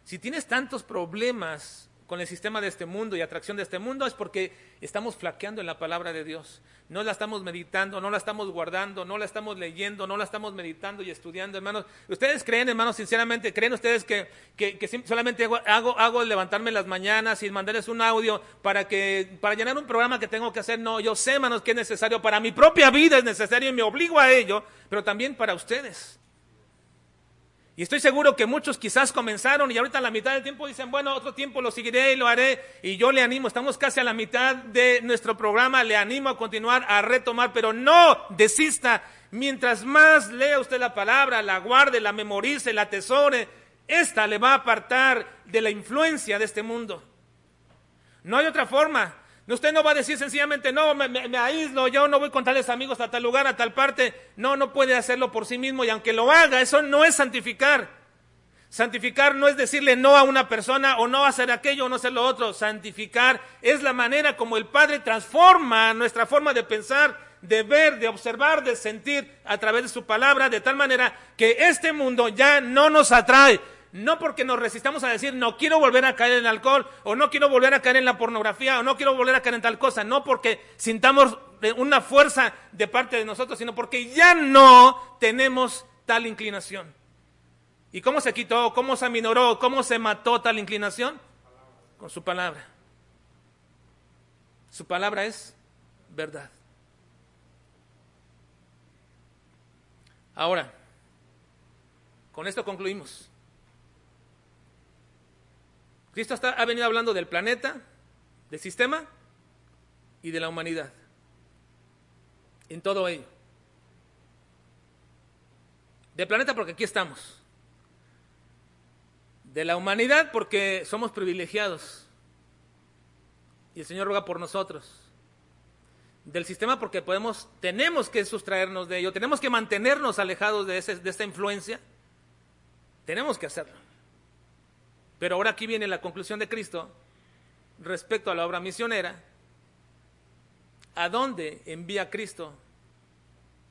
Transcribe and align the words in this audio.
Si 0.04 0.18
tienes 0.18 0.46
tantos 0.46 0.84
problemas 0.84 1.89
con 2.10 2.20
el 2.20 2.26
sistema 2.26 2.60
de 2.60 2.66
este 2.66 2.86
mundo 2.86 3.14
y 3.14 3.20
atracción 3.20 3.56
de 3.56 3.62
este 3.62 3.78
mundo 3.78 4.04
es 4.04 4.14
porque 4.14 4.52
estamos 4.80 5.14
flaqueando 5.14 5.60
en 5.60 5.66
la 5.68 5.78
palabra 5.78 6.12
de 6.12 6.24
Dios. 6.24 6.60
No 6.88 7.04
la 7.04 7.12
estamos 7.12 7.44
meditando, 7.44 8.00
no 8.00 8.10
la 8.10 8.16
estamos 8.16 8.50
guardando, 8.50 9.04
no 9.04 9.16
la 9.16 9.24
estamos 9.24 9.56
leyendo, 9.56 10.08
no 10.08 10.16
la 10.16 10.24
estamos 10.24 10.52
meditando 10.52 11.04
y 11.04 11.10
estudiando, 11.12 11.56
hermanos. 11.56 11.86
¿Ustedes 12.08 12.42
creen, 12.42 12.68
hermanos, 12.68 12.96
sinceramente, 12.96 13.54
creen 13.54 13.74
ustedes 13.74 14.02
que, 14.02 14.28
que, 14.56 15.04
solamente 15.06 15.44
hago, 15.44 15.96
hago, 15.96 16.24
levantarme 16.24 16.72
las 16.72 16.84
mañanas 16.84 17.44
y 17.44 17.50
mandarles 17.52 17.86
un 17.86 18.02
audio 18.02 18.42
para, 18.60 18.88
que, 18.88 19.38
para 19.40 19.54
llenar 19.54 19.78
un 19.78 19.86
programa 19.86 20.18
que 20.18 20.26
tengo 20.26 20.52
que 20.52 20.58
hacer? 20.58 20.80
No, 20.80 20.98
yo 20.98 21.14
sé, 21.14 21.34
hermanos, 21.34 21.62
que 21.62 21.70
es 21.70 21.76
necesario. 21.76 22.20
Para 22.20 22.40
mi 22.40 22.50
propia 22.50 22.90
vida 22.90 23.18
es 23.18 23.24
necesario 23.24 23.68
y 23.68 23.72
me 23.72 23.82
obligo 23.82 24.18
a 24.18 24.32
ello, 24.32 24.64
pero 24.88 25.04
también 25.04 25.36
para 25.36 25.54
ustedes. 25.54 26.19
Y 27.80 27.84
estoy 27.84 27.98
seguro 27.98 28.36
que 28.36 28.44
muchos 28.44 28.76
quizás 28.76 29.10
comenzaron 29.10 29.72
y 29.72 29.78
ahorita 29.78 29.96
a 29.96 30.02
la 30.02 30.10
mitad 30.10 30.34
del 30.34 30.42
tiempo 30.42 30.66
dicen, 30.66 30.90
bueno, 30.90 31.14
otro 31.14 31.32
tiempo 31.32 31.62
lo 31.62 31.70
seguiré 31.70 32.12
y 32.12 32.16
lo 32.16 32.28
haré. 32.28 32.62
Y 32.82 32.98
yo 32.98 33.10
le 33.10 33.22
animo, 33.22 33.48
estamos 33.48 33.78
casi 33.78 33.98
a 34.00 34.04
la 34.04 34.12
mitad 34.12 34.54
de 34.54 35.00
nuestro 35.02 35.34
programa, 35.34 35.82
le 35.82 35.96
animo 35.96 36.28
a 36.28 36.36
continuar, 36.36 36.84
a 36.86 37.00
retomar, 37.00 37.54
pero 37.54 37.72
no 37.72 38.18
desista. 38.36 39.02
Mientras 39.30 39.82
más 39.82 40.28
lea 40.28 40.60
usted 40.60 40.78
la 40.78 40.92
palabra, 40.92 41.40
la 41.40 41.56
guarde, 41.56 42.02
la 42.02 42.12
memorice, 42.12 42.74
la 42.74 42.82
atesore, 42.82 43.48
esta 43.88 44.26
le 44.26 44.36
va 44.36 44.50
a 44.50 44.56
apartar 44.56 45.26
de 45.46 45.62
la 45.62 45.70
influencia 45.70 46.38
de 46.38 46.44
este 46.44 46.62
mundo. 46.62 47.02
No 48.24 48.36
hay 48.36 48.44
otra 48.44 48.66
forma. 48.66 49.14
Usted 49.54 49.72
no 49.72 49.82
va 49.82 49.90
a 49.90 49.94
decir 49.94 50.16
sencillamente, 50.16 50.72
no, 50.72 50.94
me, 50.94 51.36
aíslo, 51.36 51.88
yo 51.88 52.06
no 52.06 52.20
voy 52.20 52.30
con 52.30 52.44
tales 52.44 52.68
amigos 52.68 53.00
a 53.00 53.10
tal 53.10 53.22
lugar, 53.22 53.48
a 53.48 53.56
tal 53.56 53.72
parte. 53.72 54.14
No, 54.36 54.56
no 54.56 54.72
puede 54.72 54.94
hacerlo 54.94 55.32
por 55.32 55.44
sí 55.44 55.58
mismo 55.58 55.84
y 55.84 55.90
aunque 55.90 56.12
lo 56.12 56.30
haga, 56.30 56.60
eso 56.60 56.82
no 56.82 57.04
es 57.04 57.16
santificar. 57.16 57.88
Santificar 58.68 59.34
no 59.34 59.48
es 59.48 59.56
decirle 59.56 59.96
no 59.96 60.16
a 60.16 60.22
una 60.22 60.48
persona 60.48 60.98
o 60.98 61.08
no 61.08 61.24
hacer 61.24 61.50
aquello 61.50 61.86
o 61.86 61.88
no 61.88 61.96
hacer 61.96 62.12
lo 62.12 62.22
otro. 62.22 62.52
Santificar 62.52 63.40
es 63.60 63.82
la 63.82 63.92
manera 63.92 64.36
como 64.36 64.56
el 64.56 64.66
Padre 64.66 65.00
transforma 65.00 65.92
nuestra 65.94 66.26
forma 66.26 66.54
de 66.54 66.62
pensar, 66.62 67.18
de 67.42 67.64
ver, 67.64 67.98
de 67.98 68.06
observar, 68.06 68.62
de 68.62 68.76
sentir 68.76 69.36
a 69.44 69.58
través 69.58 69.82
de 69.82 69.88
su 69.88 70.04
palabra, 70.04 70.48
de 70.48 70.60
tal 70.60 70.76
manera 70.76 71.12
que 71.36 71.56
este 71.58 71.92
mundo 71.92 72.28
ya 72.28 72.60
no 72.60 72.88
nos 72.88 73.10
atrae, 73.10 73.60
no 73.92 74.18
porque 74.18 74.44
nos 74.44 74.58
resistamos 74.58 75.02
a 75.04 75.08
decir 75.08 75.34
no 75.34 75.56
quiero 75.56 75.78
volver 75.78 76.04
a 76.04 76.14
caer 76.14 76.32
en 76.32 76.38
el 76.40 76.46
alcohol 76.46 76.88
o 77.02 77.16
no 77.16 77.30
quiero 77.30 77.48
volver 77.48 77.74
a 77.74 77.82
caer 77.82 77.96
en 77.96 78.04
la 78.04 78.18
pornografía 78.18 78.78
o 78.78 78.82
no 78.82 78.96
quiero 78.96 79.14
volver 79.14 79.34
a 79.34 79.42
caer 79.42 79.56
en 79.56 79.62
tal 79.62 79.78
cosa, 79.78 80.04
no 80.04 80.22
porque 80.24 80.64
sintamos 80.76 81.38
una 81.76 82.00
fuerza 82.00 82.54
de 82.72 82.88
parte 82.88 83.16
de 83.16 83.24
nosotros, 83.24 83.58
sino 83.58 83.74
porque 83.74 84.10
ya 84.10 84.34
no 84.34 85.16
tenemos 85.20 85.84
tal 86.06 86.26
inclinación. 86.26 86.94
¿Y 87.92 88.00
cómo 88.00 88.20
se 88.20 88.32
quitó? 88.32 88.72
¿Cómo 88.72 88.96
se 88.96 89.06
aminoró? 89.06 89.58
¿Cómo 89.58 89.82
se 89.82 89.98
mató 89.98 90.40
tal 90.40 90.58
inclinación? 90.58 91.20
Con 91.98 92.08
su 92.08 92.22
palabra. 92.22 92.66
Su 94.70 94.86
palabra 94.86 95.24
es 95.24 95.54
verdad. 96.10 96.50
Ahora, 100.34 100.72
con 102.32 102.46
esto 102.46 102.64
concluimos. 102.64 103.29
Cristo 106.12 106.34
ha 106.42 106.64
venido 106.64 106.86
hablando 106.86 107.14
del 107.14 107.26
planeta, 107.26 107.80
del 108.50 108.60
sistema 108.60 109.04
y 110.22 110.30
de 110.30 110.40
la 110.40 110.48
humanidad. 110.48 110.92
En 112.68 112.80
todo 112.80 113.06
ello. 113.08 113.24
Del 116.16 116.26
planeta 116.26 116.54
porque 116.54 116.72
aquí 116.72 116.84
estamos. 116.84 117.38
De 119.44 119.64
la 119.64 119.76
humanidad 119.76 120.30
porque 120.32 120.84
somos 120.84 121.12
privilegiados. 121.12 122.06
Y 123.74 123.80
el 123.80 123.86
Señor 123.86 124.06
ruega 124.06 124.24
por 124.24 124.38
nosotros. 124.40 125.00
Del 126.24 126.44
sistema 126.44 126.78
porque 126.78 127.02
podemos, 127.02 127.48
tenemos 127.60 128.08
que 128.10 128.24
sustraernos 128.24 128.88
de 128.88 128.98
ello, 128.98 129.12
tenemos 129.12 129.40
que 129.40 129.48
mantenernos 129.48 130.18
alejados 130.18 130.66
de, 130.66 130.80
de 130.80 131.10
esta 131.10 131.24
influencia. 131.24 131.80
Tenemos 133.06 133.38
que 133.38 133.46
hacerlo. 133.46 133.79
Pero 135.20 135.36
ahora 135.36 135.50
aquí 135.50 135.68
viene 135.68 135.86
la 135.86 136.00
conclusión 136.00 136.40
de 136.40 136.48
Cristo 136.48 136.90
respecto 137.78 138.30
a 138.30 138.34
la 138.34 138.46
obra 138.46 138.58
misionera. 138.58 139.22
¿A 140.96 141.08
dónde 141.08 141.62
envía 141.66 142.10
Cristo 142.10 142.54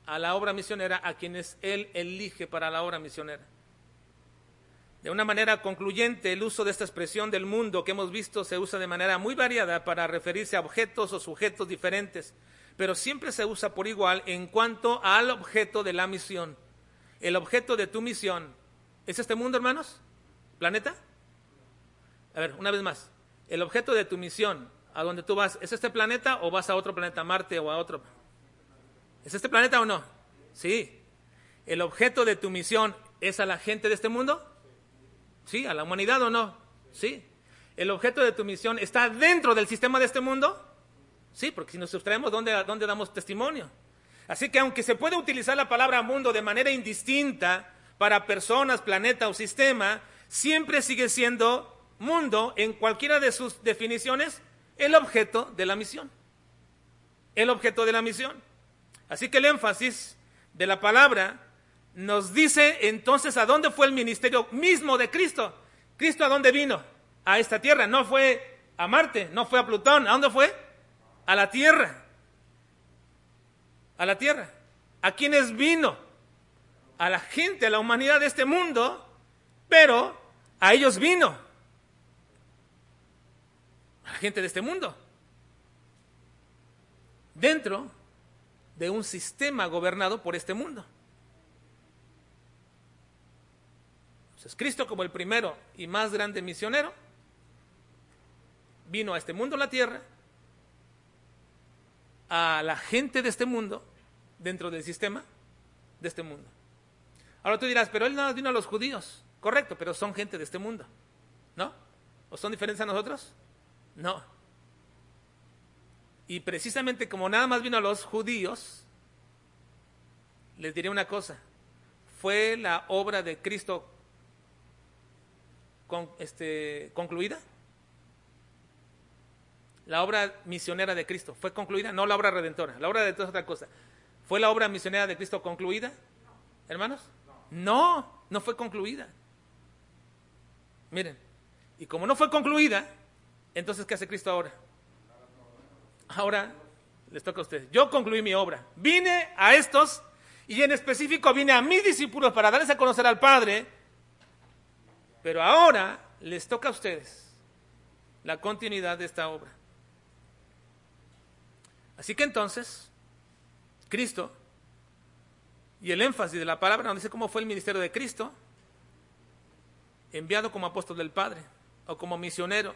a 0.06 0.18
la 0.18 0.34
obra 0.36 0.52
misionera 0.52 1.00
a 1.04 1.14
quienes 1.14 1.58
Él 1.60 1.90
elige 1.92 2.46
para 2.46 2.70
la 2.70 2.82
obra 2.82 3.00
misionera? 3.00 3.42
De 5.02 5.10
una 5.10 5.24
manera 5.24 5.60
concluyente, 5.60 6.32
el 6.32 6.42
uso 6.42 6.62
de 6.62 6.70
esta 6.70 6.84
expresión 6.84 7.32
del 7.32 7.46
mundo 7.46 7.84
que 7.84 7.90
hemos 7.90 8.12
visto 8.12 8.44
se 8.44 8.58
usa 8.58 8.78
de 8.78 8.86
manera 8.86 9.18
muy 9.18 9.34
variada 9.34 9.84
para 9.84 10.06
referirse 10.06 10.56
a 10.56 10.60
objetos 10.60 11.12
o 11.12 11.18
sujetos 11.18 11.66
diferentes, 11.66 12.32
pero 12.76 12.94
siempre 12.94 13.32
se 13.32 13.44
usa 13.44 13.74
por 13.74 13.88
igual 13.88 14.22
en 14.26 14.46
cuanto 14.46 15.02
al 15.02 15.30
objeto 15.30 15.82
de 15.82 15.94
la 15.94 16.06
misión. 16.06 16.56
El 17.20 17.34
objeto 17.34 17.76
de 17.76 17.88
tu 17.88 18.02
misión 18.02 18.54
es 19.06 19.18
este 19.18 19.34
mundo, 19.34 19.58
hermanos, 19.58 20.00
planeta. 20.58 20.94
A 22.34 22.40
ver, 22.40 22.54
una 22.58 22.70
vez 22.70 22.82
más, 22.82 23.10
el 23.48 23.62
objeto 23.62 23.92
de 23.92 24.04
tu 24.04 24.16
misión, 24.16 24.70
a 24.94 25.02
donde 25.02 25.22
tú 25.22 25.34
vas, 25.34 25.58
¿es 25.60 25.72
este 25.72 25.90
planeta 25.90 26.38
o 26.42 26.50
vas 26.50 26.70
a 26.70 26.76
otro 26.76 26.94
planeta, 26.94 27.24
Marte 27.24 27.58
o 27.58 27.70
a 27.70 27.78
otro? 27.78 28.02
¿Es 29.24 29.34
este 29.34 29.48
planeta 29.48 29.80
o 29.80 29.84
no? 29.84 30.02
Sí. 30.52 31.00
¿El 31.66 31.82
objeto 31.82 32.24
de 32.24 32.36
tu 32.36 32.50
misión 32.50 32.96
es 33.20 33.40
a 33.40 33.46
la 33.46 33.58
gente 33.58 33.88
de 33.88 33.94
este 33.94 34.08
mundo? 34.08 34.44
¿Sí? 35.44 35.66
¿A 35.66 35.74
la 35.74 35.82
humanidad 35.82 36.22
o 36.22 36.30
no? 36.30 36.56
Sí. 36.92 37.24
¿El 37.76 37.90
objeto 37.90 38.22
de 38.22 38.32
tu 38.32 38.44
misión 38.44 38.78
está 38.78 39.08
dentro 39.08 39.54
del 39.54 39.66
sistema 39.66 39.98
de 39.98 40.06
este 40.06 40.20
mundo? 40.20 40.66
Sí, 41.32 41.50
porque 41.50 41.72
si 41.72 41.78
nos 41.78 41.90
sustraemos, 41.90 42.30
¿dónde, 42.30 42.52
dónde 42.64 42.86
damos 42.86 43.12
testimonio? 43.12 43.70
Así 44.28 44.48
que 44.48 44.58
aunque 44.58 44.82
se 44.82 44.94
puede 44.94 45.16
utilizar 45.16 45.56
la 45.56 45.68
palabra 45.68 46.02
mundo 46.02 46.32
de 46.32 46.42
manera 46.42 46.70
indistinta 46.70 47.72
para 47.98 48.26
personas, 48.26 48.80
planeta 48.80 49.28
o 49.28 49.34
sistema, 49.34 50.00
siempre 50.28 50.82
sigue 50.82 51.08
siendo 51.08 51.79
mundo 52.00 52.54
en 52.56 52.72
cualquiera 52.72 53.20
de 53.20 53.30
sus 53.30 53.62
definiciones 53.62 54.42
el 54.76 54.94
objeto 54.96 55.52
de 55.56 55.66
la 55.66 55.76
misión. 55.76 56.10
El 57.36 57.50
objeto 57.50 57.84
de 57.84 57.92
la 57.92 58.02
misión. 58.02 58.42
Así 59.08 59.28
que 59.28 59.38
el 59.38 59.44
énfasis 59.44 60.16
de 60.54 60.66
la 60.66 60.80
palabra 60.80 61.38
nos 61.94 62.32
dice 62.32 62.88
entonces 62.88 63.36
a 63.36 63.46
dónde 63.46 63.70
fue 63.70 63.86
el 63.86 63.92
ministerio 63.92 64.48
mismo 64.50 64.98
de 64.98 65.10
Cristo. 65.10 65.54
Cristo 65.96 66.24
a 66.24 66.28
dónde 66.28 66.50
vino? 66.50 66.82
A 67.24 67.38
esta 67.38 67.60
tierra. 67.60 67.86
No 67.86 68.04
fue 68.04 68.58
a 68.76 68.88
Marte, 68.88 69.28
no 69.32 69.46
fue 69.46 69.58
a 69.60 69.66
Plutón. 69.66 70.08
¿A 70.08 70.12
dónde 70.12 70.30
fue? 70.30 70.54
A 71.26 71.36
la 71.36 71.50
tierra. 71.50 72.04
A 73.98 74.06
la 74.06 74.16
tierra. 74.16 74.50
¿A 75.02 75.12
quiénes 75.12 75.54
vino? 75.54 75.96
A 76.96 77.10
la 77.10 77.20
gente, 77.20 77.66
a 77.66 77.70
la 77.70 77.78
humanidad 77.78 78.20
de 78.20 78.26
este 78.26 78.46
mundo, 78.46 79.06
pero 79.68 80.18
a 80.58 80.72
ellos 80.72 80.98
vino. 80.98 81.49
Gente 84.20 84.40
de 84.40 84.46
este 84.46 84.60
mundo. 84.60 84.94
Dentro 87.34 87.90
de 88.76 88.90
un 88.90 89.02
sistema 89.02 89.66
gobernado 89.66 90.22
por 90.22 90.36
este 90.36 90.52
mundo. 90.52 90.84
Entonces, 94.28 94.54
Cristo 94.56 94.86
como 94.86 95.02
el 95.02 95.10
primero 95.10 95.56
y 95.76 95.86
más 95.86 96.12
grande 96.12 96.42
misionero 96.42 96.92
vino 98.90 99.14
a 99.14 99.18
este 99.18 99.32
mundo, 99.32 99.56
la 99.56 99.70
tierra, 99.70 100.02
a 102.28 102.62
la 102.62 102.76
gente 102.76 103.22
de 103.22 103.28
este 103.28 103.46
mundo, 103.46 103.82
dentro 104.38 104.70
del 104.70 104.82
sistema 104.82 105.24
de 106.00 106.08
este 106.08 106.22
mundo. 106.22 106.48
Ahora 107.42 107.58
tú 107.58 107.66
dirás, 107.66 107.88
pero 107.88 108.04
él 108.06 108.14
no 108.14 108.32
vino 108.34 108.50
a 108.50 108.52
los 108.52 108.66
judíos. 108.66 109.24
Correcto, 109.40 109.76
pero 109.78 109.94
son 109.94 110.14
gente 110.14 110.36
de 110.36 110.44
este 110.44 110.58
mundo. 110.58 110.84
¿No? 111.56 111.72
¿O 112.28 112.36
son 112.36 112.52
diferentes 112.52 112.80
a 112.80 112.86
nosotros? 112.86 113.32
No. 114.00 114.22
Y 116.26 116.40
precisamente 116.40 117.08
como 117.08 117.28
nada 117.28 117.46
más 117.46 117.62
vino 117.62 117.76
a 117.76 117.80
los 117.80 118.04
judíos, 118.04 118.84
les 120.58 120.74
diré 120.74 120.88
una 120.88 121.06
cosa. 121.06 121.38
Fue 122.20 122.56
la 122.56 122.84
obra 122.88 123.22
de 123.22 123.38
Cristo 123.38 123.86
este, 126.18 126.90
concluida? 126.94 127.38
La 129.86 130.02
obra 130.02 130.34
misionera 130.44 130.94
de 130.94 131.04
Cristo 131.04 131.34
fue 131.34 131.52
concluida, 131.52 131.92
no 131.92 132.06
la 132.06 132.14
obra 132.14 132.30
redentora. 132.30 132.78
La 132.78 132.88
obra 132.88 133.00
redentora 133.00 133.24
es 133.24 133.30
otra 133.30 133.44
cosa. 133.44 133.66
¿Fue 134.26 134.40
la 134.40 134.50
obra 134.50 134.68
misionera 134.68 135.06
de 135.06 135.16
Cristo 135.16 135.42
concluida, 135.42 135.92
hermanos? 136.68 137.02
No, 137.50 138.24
no 138.30 138.40
fue 138.40 138.56
concluida. 138.56 139.08
Miren, 140.90 141.18
y 141.78 141.86
como 141.86 142.06
no 142.06 142.14
fue 142.14 142.30
concluida, 142.30 142.86
entonces 143.54 143.86
¿qué 143.86 143.94
hace 143.94 144.08
Cristo 144.08 144.30
ahora? 144.30 144.52
Ahora 146.08 146.52
les 147.10 147.22
toca 147.22 147.40
a 147.40 147.42
ustedes. 147.42 147.70
Yo 147.70 147.90
concluí 147.90 148.22
mi 148.22 148.34
obra. 148.34 148.64
Vine 148.76 149.28
a 149.36 149.54
estos 149.54 150.02
y 150.46 150.62
en 150.62 150.72
específico 150.72 151.32
vine 151.32 151.52
a 151.52 151.62
mis 151.62 151.84
discípulos 151.84 152.32
para 152.32 152.50
darles 152.50 152.70
a 152.70 152.76
conocer 152.76 153.06
al 153.06 153.18
Padre 153.18 153.66
pero 155.22 155.42
ahora 155.42 156.00
les 156.20 156.46
toca 156.48 156.68
a 156.68 156.70
ustedes 156.70 157.28
la 158.24 158.40
continuidad 158.40 158.98
de 158.98 159.04
esta 159.04 159.28
obra. 159.28 159.50
Así 161.96 162.14
que 162.14 162.22
entonces, 162.24 162.90
Cristo, 163.88 164.32
y 165.82 165.92
el 165.92 166.00
énfasis 166.00 166.38
de 166.38 166.44
la 166.44 166.58
palabra, 166.58 166.88
donde 166.88 167.00
dice 167.00 167.10
cómo 167.10 167.28
fue 167.28 167.42
el 167.42 167.46
ministerio 167.46 167.80
de 167.80 167.90
Cristo, 167.90 168.32
enviado 170.12 170.50
como 170.50 170.66
apóstol 170.66 170.96
del 170.96 171.10
Padre 171.10 171.42
o 171.86 171.96
como 171.96 172.16
misionero. 172.16 172.74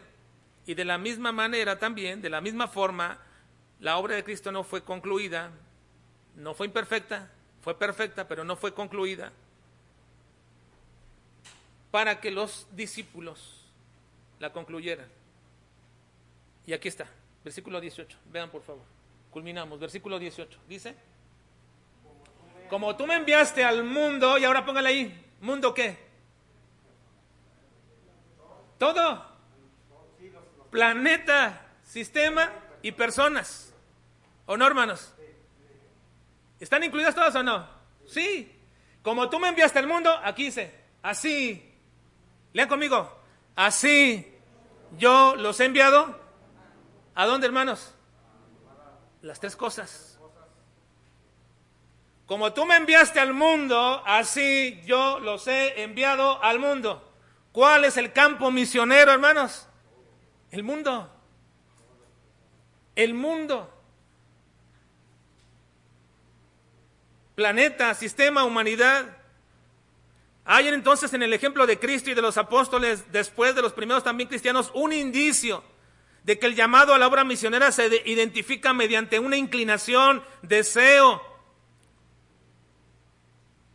Y 0.65 0.73
de 0.73 0.85
la 0.85 0.97
misma 0.97 1.31
manera 1.31 1.77
también, 1.77 2.21
de 2.21 2.29
la 2.29 2.41
misma 2.41 2.67
forma, 2.67 3.19
la 3.79 3.97
obra 3.97 4.15
de 4.15 4.23
Cristo 4.23 4.51
no 4.51 4.63
fue 4.63 4.83
concluida, 4.83 5.51
no 6.35 6.53
fue 6.53 6.67
imperfecta, 6.67 7.29
fue 7.61 7.77
perfecta, 7.77 8.27
pero 8.27 8.43
no 8.43 8.55
fue 8.55 8.73
concluida 8.73 9.31
para 11.91 12.19
que 12.19 12.31
los 12.31 12.67
discípulos 12.71 13.65
la 14.39 14.51
concluyeran. 14.51 15.07
Y 16.65 16.73
aquí 16.73 16.87
está, 16.87 17.07
versículo 17.43 17.79
18. 17.79 18.17
Vean 18.31 18.49
por 18.49 18.63
favor. 18.63 18.83
Culminamos, 19.31 19.79
versículo 19.79 20.17
18. 20.17 20.59
Dice, 20.67 20.95
como 22.69 22.95
tú 22.95 23.05
me 23.05 23.15
enviaste 23.15 23.63
al 23.63 23.83
mundo, 23.83 24.37
y 24.37 24.45
ahora 24.45 24.65
póngale 24.65 24.89
ahí, 24.89 25.25
¿mundo 25.41 25.73
qué? 25.73 25.97
Todo. 28.77 29.34
Planeta, 30.75 31.61
sistema 31.83 32.51
y 32.81 32.91
personas. 32.91 33.73
¿O 34.45 34.57
no, 34.57 34.67
hermanos? 34.67 35.13
¿Están 36.59 36.83
incluidas 36.83 37.15
todas 37.15 37.33
o 37.35 37.43
no? 37.43 37.65
Sí. 38.05 38.51
Como 39.01 39.29
tú 39.29 39.39
me 39.39 39.47
enviaste 39.47 39.79
al 39.79 39.87
mundo, 39.87 40.13
aquí 40.21 40.45
dice, 40.45 40.73
así 41.01 41.71
Lean 42.55 42.69
conmigo. 42.69 43.09
Así 43.55 44.33
yo 44.97 45.35
los 45.35 45.59
he 45.59 45.65
enviado. 45.65 46.17
¿A 47.13 47.25
dónde, 47.25 47.47
hermanos? 47.47 47.93
Las 49.21 49.41
tres 49.41 49.57
cosas. 49.57 50.17
Como 52.25 52.53
tú 52.53 52.65
me 52.65 52.75
enviaste 52.77 53.19
al 53.19 53.33
mundo, 53.33 54.01
así 54.05 54.81
yo 54.85 55.19
los 55.19 55.47
he 55.47 55.83
enviado 55.83 56.41
al 56.43 56.59
mundo. 56.59 57.13
¿Cuál 57.51 57.83
es 57.83 57.97
el 57.97 58.13
campo 58.13 58.49
misionero, 58.51 59.11
hermanos? 59.11 59.67
El 60.55 60.63
mundo. 60.63 61.11
El 62.95 63.13
mundo. 63.13 63.69
Planeta, 67.35 67.93
sistema, 67.93 68.45
humanidad. 68.45 69.17
Hay 70.45 70.69
entonces 70.69 71.13
en 71.13 71.23
el 71.23 71.33
ejemplo 71.33 71.67
de 71.67 71.77
Cristo 71.77 72.09
y 72.09 72.13
de 72.13 72.21
los 72.21 72.37
apóstoles, 72.37 73.11
después 73.11 73.53
de 73.53 73.63
los 73.63 73.73
primeros 73.73 74.05
también 74.05 74.29
cristianos, 74.29 74.71
un 74.73 74.93
indicio 74.93 75.61
de 76.23 76.39
que 76.39 76.45
el 76.45 76.55
llamado 76.55 76.93
a 76.93 76.99
la 76.99 77.07
obra 77.07 77.25
misionera 77.25 77.73
se 77.73 78.03
identifica 78.05 78.71
mediante 78.71 79.19
una 79.19 79.35
inclinación, 79.35 80.23
deseo, 80.41 81.21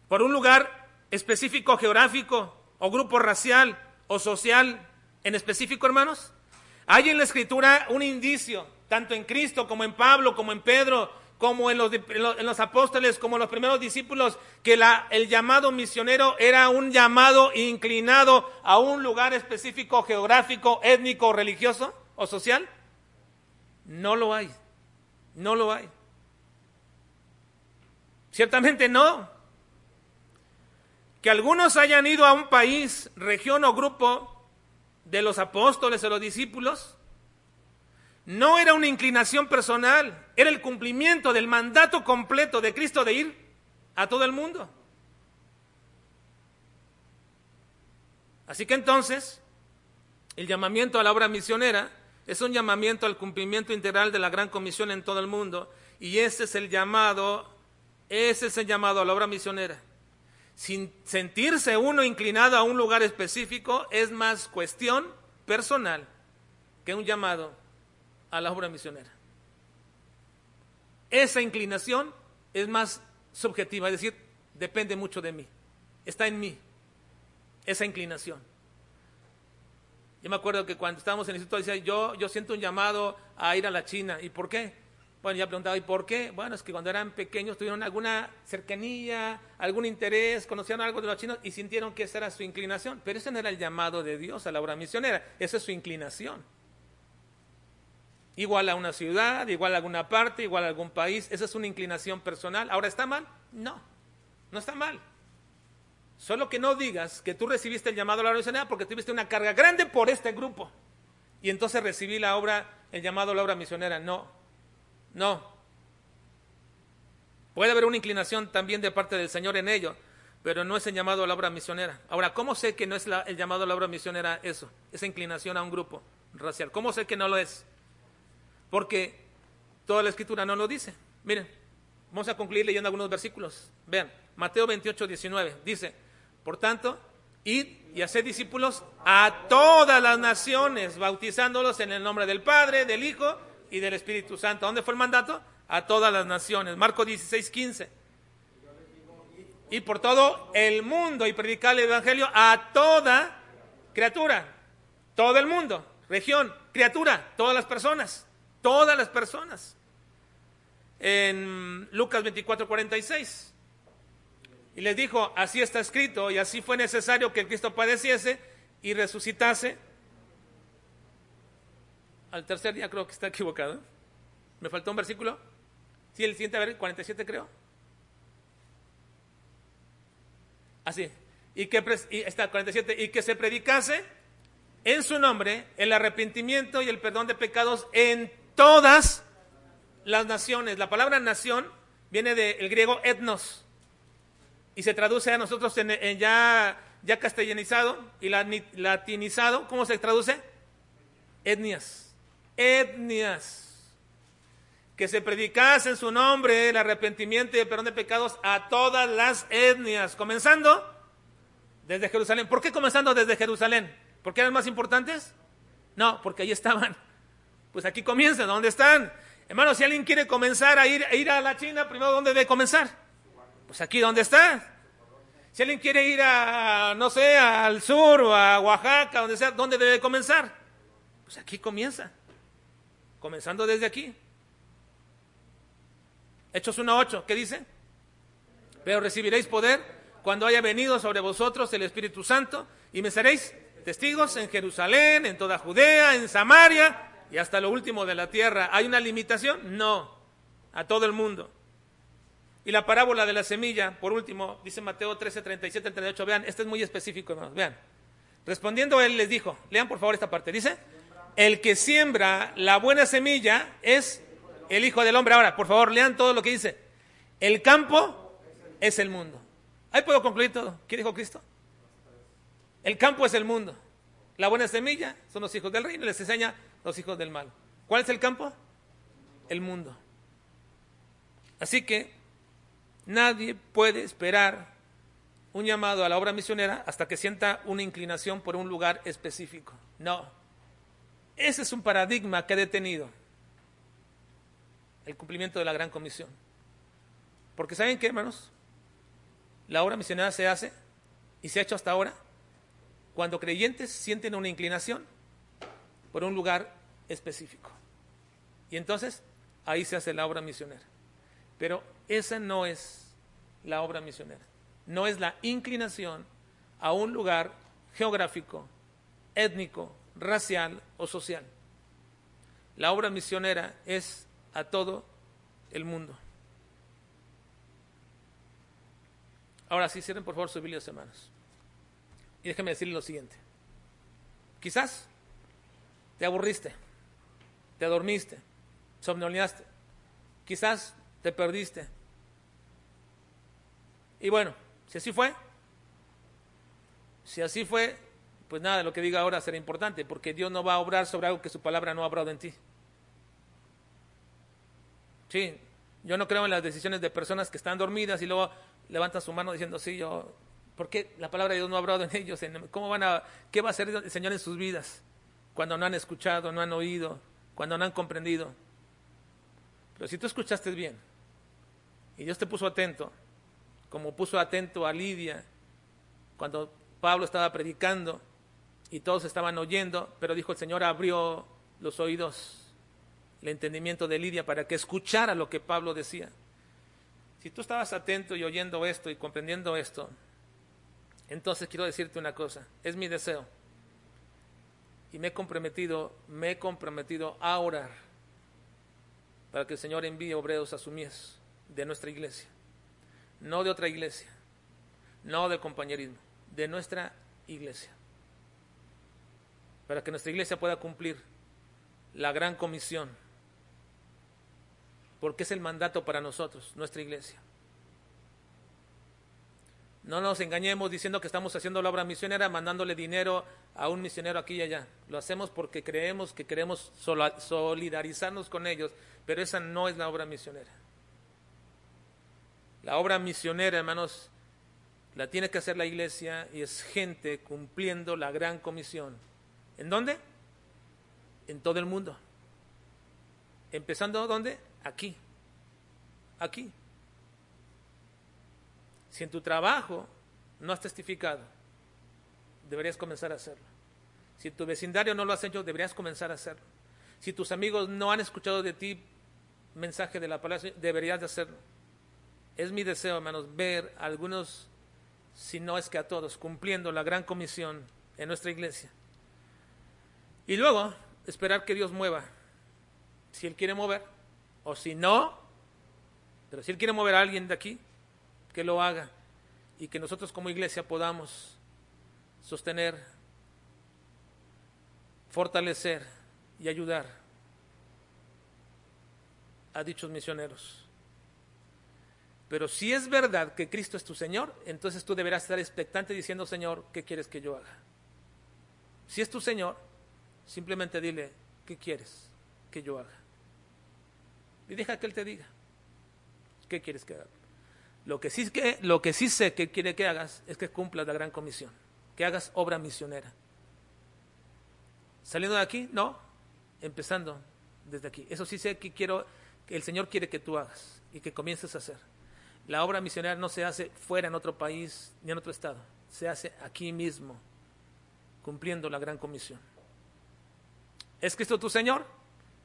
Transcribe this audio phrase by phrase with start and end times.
[0.09, 4.89] por un lugar específico geográfico o grupo racial o social
[5.25, 6.33] en específico, hermanos?
[6.93, 11.09] Hay en la escritura un indicio, tanto en Cristo como en Pablo, como en Pedro,
[11.39, 14.77] como en los, apóstoles, como en los primeros discípulos, que
[15.11, 22.27] el llamado misionero era un llamado inclinado a un lugar específico, geográfico, étnico, religioso o
[22.27, 22.69] social?
[23.85, 24.51] No lo hay,
[25.37, 25.89] no lo hay.
[28.33, 29.31] Ciertamente no.
[31.23, 34.40] Que algunos hayan ido a un país, región o grupo
[35.11, 36.97] de los apóstoles o los discípulos,
[38.27, 43.51] no era una inclinación personal, era el cumplimiento del mandato completo de Cristo de ir
[43.97, 44.71] a todo el mundo.
[48.47, 49.41] Así que entonces,
[50.37, 51.91] el llamamiento a la obra misionera
[52.27, 56.19] es un llamamiento al cumplimiento integral de la gran comisión en todo el mundo y
[56.19, 57.49] ese es el llamado,
[58.09, 59.81] ese es el llamado a la obra misionera.
[60.61, 65.07] Sin sentirse uno inclinado a un lugar específico es más cuestión
[65.47, 66.07] personal
[66.85, 67.55] que un llamado
[68.31, 69.11] a la obra misionera.
[71.09, 72.13] Esa inclinación
[72.53, 73.01] es más
[73.33, 74.15] subjetiva, es decir,
[74.53, 75.47] depende mucho de mí,
[76.05, 76.59] está en mí,
[77.65, 78.39] esa inclinación.
[80.23, 83.17] Yo me acuerdo que cuando estábamos en el instituto decía, yo, yo siento un llamado
[83.39, 84.19] a ir a la China.
[84.21, 84.75] ¿Y por qué?
[85.23, 86.31] Bueno, ya preguntaba, ¿y por qué?
[86.31, 91.17] Bueno, es que cuando eran pequeños tuvieron alguna cercanía, algún interés, conocían algo de los
[91.19, 93.03] chinos y sintieron que esa era su inclinación.
[93.05, 95.71] Pero ese no era el llamado de Dios a la obra misionera, esa es su
[95.71, 96.43] inclinación
[98.37, 101.29] igual a una ciudad, igual a alguna parte, igual a algún país.
[101.31, 102.71] Esa es una inclinación personal.
[102.71, 103.27] ¿Ahora está mal?
[103.53, 103.81] No,
[104.51, 104.99] no está mal.
[106.17, 109.13] Solo que no digas que tú recibiste el llamado a la obra misionera porque tuviste
[109.13, 110.71] una carga grande por este grupo.
[111.43, 113.99] Y entonces recibí la obra, el llamado a la obra misionera.
[113.99, 114.27] No,
[115.15, 115.51] no.
[117.55, 119.97] Puede haber una inclinación también de parte del Señor en ello,
[120.43, 122.01] pero no es el llamado a la obra misionera.
[122.09, 124.71] Ahora, ¿cómo sé que no es el llamado a la obra misionera eso?
[124.93, 126.03] Esa inclinación a un grupo
[126.35, 126.71] racial.
[126.71, 127.65] ¿Cómo sé que no lo es?
[128.71, 129.27] Porque
[129.85, 130.95] toda la escritura no lo dice.
[131.25, 131.49] Miren,
[132.11, 133.71] vamos a concluir leyendo algunos versículos.
[133.87, 135.95] Vean, Mateo 28, 19 dice,
[136.45, 136.99] por tanto,
[137.45, 143.03] id y haced discípulos a todas las naciones, bautizándolos en el nombre del Padre, del
[143.03, 143.37] Hijo
[143.71, 144.67] y del Espíritu Santo.
[144.67, 145.41] ¿Dónde fue el mandato?
[145.69, 146.77] A todas las naciones.
[146.77, 147.89] Marco 16, 15.
[149.71, 153.37] Y por todo el mundo y predicar el Evangelio a toda
[153.95, 154.47] criatura,
[155.15, 158.27] todo el mundo, región, criatura, todas las personas.
[158.63, 159.77] Todas las personas.
[160.99, 163.55] En Lucas 24, 46.
[164.77, 168.39] Y les dijo, así está escrito y así fue necesario que Cristo padeciese
[168.83, 169.79] y resucitase.
[172.31, 173.81] Al tercer día creo que está equivocado.
[174.61, 175.39] ¿Me faltó un versículo?
[176.13, 177.49] Sí, el siguiente, a ver, 47 creo.
[180.85, 181.11] Así.
[181.55, 181.85] Y que,
[182.27, 184.05] está 47, y que se predicase
[184.85, 189.25] en su nombre el arrepentimiento y el perdón de pecados en todas
[190.05, 190.79] las naciones.
[190.79, 191.67] La palabra nación
[192.11, 193.65] viene del griego etnos
[194.75, 199.69] y se traduce a nosotros en, ya, ya castellanizado y latinizado.
[199.69, 200.41] ¿Cómo se traduce?
[201.45, 202.10] Etnias.
[202.57, 203.67] Etnias.
[204.97, 209.09] Que se predicase en su nombre el arrepentimiento y el perdón de pecados a todas
[209.09, 210.85] las etnias, comenzando
[211.87, 212.49] desde Jerusalén.
[212.49, 213.97] ¿Por qué comenzando desde Jerusalén?
[214.23, 215.35] ¿Por qué eran más importantes?
[215.97, 216.97] No, porque ahí estaban
[217.73, 219.13] pues aquí comienza, ¿dónde están?
[219.49, 222.47] Hermano, si alguien quiere comenzar a ir, a ir a la China, primero, ¿dónde debe
[222.47, 222.89] comenzar?
[223.67, 224.77] Pues aquí, ¿dónde está?
[225.53, 229.79] Si alguien quiere ir a, no sé, al sur o a Oaxaca, donde sea, ¿dónde
[229.79, 230.53] debe comenzar?
[231.25, 232.13] Pues aquí comienza.
[233.21, 234.15] Comenzando desde aquí.
[236.53, 237.65] Hechos 1.8, ¿qué dice?
[238.85, 239.81] Pero recibiréis poder
[240.23, 243.55] cuando haya venido sobre vosotros el Espíritu Santo y me seréis
[243.85, 248.71] testigos en Jerusalén, en toda Judea, en Samaria y hasta lo último de la tierra.
[248.73, 249.77] ¿Hay una limitación?
[249.77, 250.11] No,
[250.73, 251.51] a todo el mundo.
[252.65, 256.27] Y la parábola de la semilla, por último, dice Mateo 13, 37, 38.
[256.27, 257.55] Vean, este es muy específico, hermanos.
[257.55, 257.77] Vean.
[258.47, 260.53] Respondiendo él les dijo, lean por favor esta parte.
[260.53, 260.77] Dice,
[261.37, 264.23] el que siembra la buena semilla es
[264.69, 265.35] el Hijo del Hombre.
[265.35, 266.79] Ahora, por favor, lean todo lo que dice.
[267.41, 268.39] El campo
[268.81, 269.41] es el mundo.
[269.91, 270.79] Ahí puedo concluir todo.
[270.87, 271.41] ¿Qué dijo Cristo?
[272.85, 273.77] El campo es el mundo.
[274.37, 276.05] La buena semilla son los hijos del reino.
[276.05, 276.55] Les enseña
[276.85, 277.51] los hijos del mal.
[277.87, 278.53] ¿Cuál es el campo?
[279.49, 279.97] El mundo.
[281.59, 282.11] Así que
[283.05, 284.69] nadie puede esperar
[285.53, 289.75] un llamado a la obra misionera hasta que sienta una inclinación por un lugar específico.
[289.99, 290.40] No.
[291.41, 293.09] Ese es un paradigma que ha detenido
[295.07, 296.29] el cumplimiento de la gran comisión.
[297.57, 298.51] Porque ¿saben qué, hermanos?
[299.69, 300.73] La obra misionera se hace
[301.43, 302.15] y se ha hecho hasta ahora
[303.15, 305.05] cuando creyentes sienten una inclinación
[306.13, 306.73] por un lugar
[307.09, 307.71] específico.
[308.71, 309.23] Y entonces
[309.65, 310.83] ahí se hace la obra misionera.
[311.59, 313.13] Pero esa no es
[313.65, 314.41] la obra misionera.
[314.87, 316.25] No es la inclinación
[316.81, 317.53] a un lugar
[317.95, 318.67] geográfico,
[319.35, 321.45] étnico, racial o social.
[322.77, 325.05] La obra misionera es a todo
[325.71, 326.17] el mundo.
[329.69, 331.31] Ahora sí, cierren por favor sus Biblias, hermanos.
[332.43, 333.37] Y déjenme decirles lo siguiente.
[334.61, 335.07] Quizás
[336.19, 336.75] te aburriste,
[337.79, 338.39] te dormiste,
[339.01, 339.65] somnoleaste,
[340.45, 341.89] quizás te perdiste.
[344.21, 344.55] Y bueno,
[344.87, 345.35] si así fue,
[347.25, 347.97] si así fue,
[348.51, 351.29] pues nada, lo que diga ahora será importante, porque Dios no va a obrar sobre
[351.29, 352.53] algo que su palabra no ha obrado en ti.
[355.29, 355.57] Sí,
[356.03, 358.51] yo no creo en las decisiones de personas que están dormidas y luego
[358.89, 360.35] levantan su mano diciendo, sí, yo,
[360.75, 362.41] ¿por qué la palabra de Dios no ha obrado en ellos?
[362.73, 363.23] ¿Cómo van a,
[363.53, 365.01] qué va a hacer el Señor en sus vidas?
[365.55, 367.21] Cuando no han escuchado, no han oído,
[367.55, 368.53] cuando no han comprendido.
[369.97, 370.99] Pero si tú escuchaste bien
[372.17, 373.13] y Dios te puso atento,
[373.89, 375.45] como puso atento a Lidia
[376.37, 378.21] cuando Pablo estaba predicando
[378.91, 381.47] y todos estaban oyendo, pero dijo el Señor abrió
[381.81, 382.73] los oídos,
[383.43, 386.31] el entendimiento de Lidia para que escuchara lo que Pablo decía.
[387.43, 390.11] Si tú estabas atento y oyendo esto y comprendiendo esto,
[391.29, 393.47] entonces quiero decirte una cosa, es mi deseo.
[395.13, 397.91] Y me he comprometido, me he comprometido a orar
[399.51, 401.39] para que el Señor envíe obreros a su mies
[401.69, 402.49] de nuestra iglesia
[403.41, 404.29] no de otra iglesia,
[405.25, 406.17] no de compañerismo,
[406.55, 407.13] de nuestra
[407.47, 407.91] iglesia.
[409.91, 411.21] Para que nuestra iglesia pueda cumplir
[412.15, 413.11] la gran comisión,
[415.19, 417.41] porque es el mandato para nosotros, nuestra iglesia.
[420.05, 424.39] No nos engañemos diciendo que estamos haciendo la obra misionera, mandándole dinero a un misionero
[424.39, 424.87] aquí y allá.
[425.09, 428.93] Lo hacemos porque creemos que queremos solidarizarnos con ellos,
[429.27, 430.71] pero esa no es la obra misionera.
[432.85, 434.31] La obra misionera, hermanos,
[435.17, 439.29] la tiene que hacer la iglesia y es gente cumpliendo la gran comisión.
[439.81, 440.19] ¿En dónde?
[441.49, 442.15] En todo el mundo.
[443.73, 444.59] Empezando dónde?
[444.85, 445.17] Aquí.
[446.39, 446.71] Aquí.
[449.11, 450.07] Si en tu trabajo
[450.61, 451.41] no has testificado,
[452.69, 453.65] deberías comenzar a hacerlo.
[454.37, 456.63] Si en tu vecindario no lo has hecho, deberías comenzar a hacerlo.
[457.19, 459.03] Si tus amigos no han escuchado de ti
[459.75, 461.57] mensaje de la palabra, deberías de hacerlo.
[462.59, 464.69] Es mi deseo, hermanos, ver a algunos,
[465.35, 467.87] si no es que a todos, cumpliendo la gran comisión
[468.19, 468.91] en nuestra iglesia.
[470.51, 470.93] Y luego,
[471.29, 472.25] esperar que Dios mueva.
[473.31, 474.03] Si Él quiere mover,
[474.65, 475.39] o si no,
[476.51, 477.79] pero si Él quiere mover a alguien de aquí,
[478.53, 479.09] que lo haga.
[479.79, 481.57] Y que nosotros como iglesia podamos
[482.43, 483.01] sostener,
[485.31, 486.05] fortalecer
[486.59, 487.07] y ayudar
[489.73, 490.85] a dichos misioneros.
[492.49, 496.45] Pero si es verdad que Cristo es tu Señor, entonces tú deberás estar expectante diciendo,
[496.45, 497.79] Señor, ¿qué quieres que yo haga?
[499.07, 499.77] Si es tu Señor,
[500.51, 501.31] simplemente dile,
[501.65, 502.29] ¿qué quieres
[502.73, 503.13] que yo haga?
[504.69, 505.47] Y deja que Él te diga,
[506.69, 507.27] ¿qué quieres que haga?
[508.05, 511.07] Lo que sí, que, lo que sí sé que quiere que hagas es que cumplas
[511.07, 511.71] la gran comisión,
[512.17, 513.33] que hagas obra misionera.
[515.23, 516.19] Saliendo de aquí, no,
[516.81, 517.41] empezando
[517.89, 518.27] desde aquí.
[518.29, 519.27] Eso sí sé que quiero,
[519.67, 521.99] que el Señor quiere que tú hagas y que comiences a hacer.
[522.67, 525.79] La obra misionera no se hace fuera en otro país ni en otro estado,
[526.09, 527.39] se hace aquí mismo,
[528.43, 529.61] cumpliendo la gran comisión.
[531.21, 532.05] ¿Es Cristo tu Señor?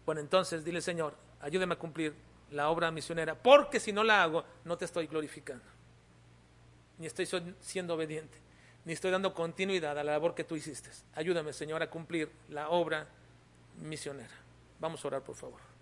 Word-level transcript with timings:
Bueno, 0.05 0.21
entonces 0.21 0.63
dile, 0.63 0.81
Señor, 0.81 1.15
ayúdame 1.41 1.73
a 1.73 1.79
cumplir 1.79 2.15
la 2.51 2.69
obra 2.69 2.91
misionera, 2.91 3.35
porque 3.35 3.79
si 3.79 3.91
no 3.91 4.03
la 4.03 4.23
hago, 4.23 4.45
no 4.63 4.77
te 4.77 4.85
estoy 4.85 5.07
glorificando, 5.07 5.65
ni 6.99 7.07
estoy 7.07 7.27
siendo 7.59 7.95
obediente, 7.95 8.37
ni 8.85 8.93
estoy 8.93 9.11
dando 9.11 9.33
continuidad 9.33 9.97
a 9.97 10.03
la 10.03 10.11
labor 10.13 10.35
que 10.35 10.43
tú 10.43 10.55
hiciste. 10.55 10.89
Ayúdame, 11.15 11.53
Señor, 11.53 11.81
a 11.81 11.89
cumplir 11.89 12.29
la 12.49 12.69
obra 12.69 13.07
misionera. 13.81 14.33
Vamos 14.79 15.03
a 15.03 15.07
orar, 15.07 15.21
por 15.23 15.35
favor. 15.35 15.74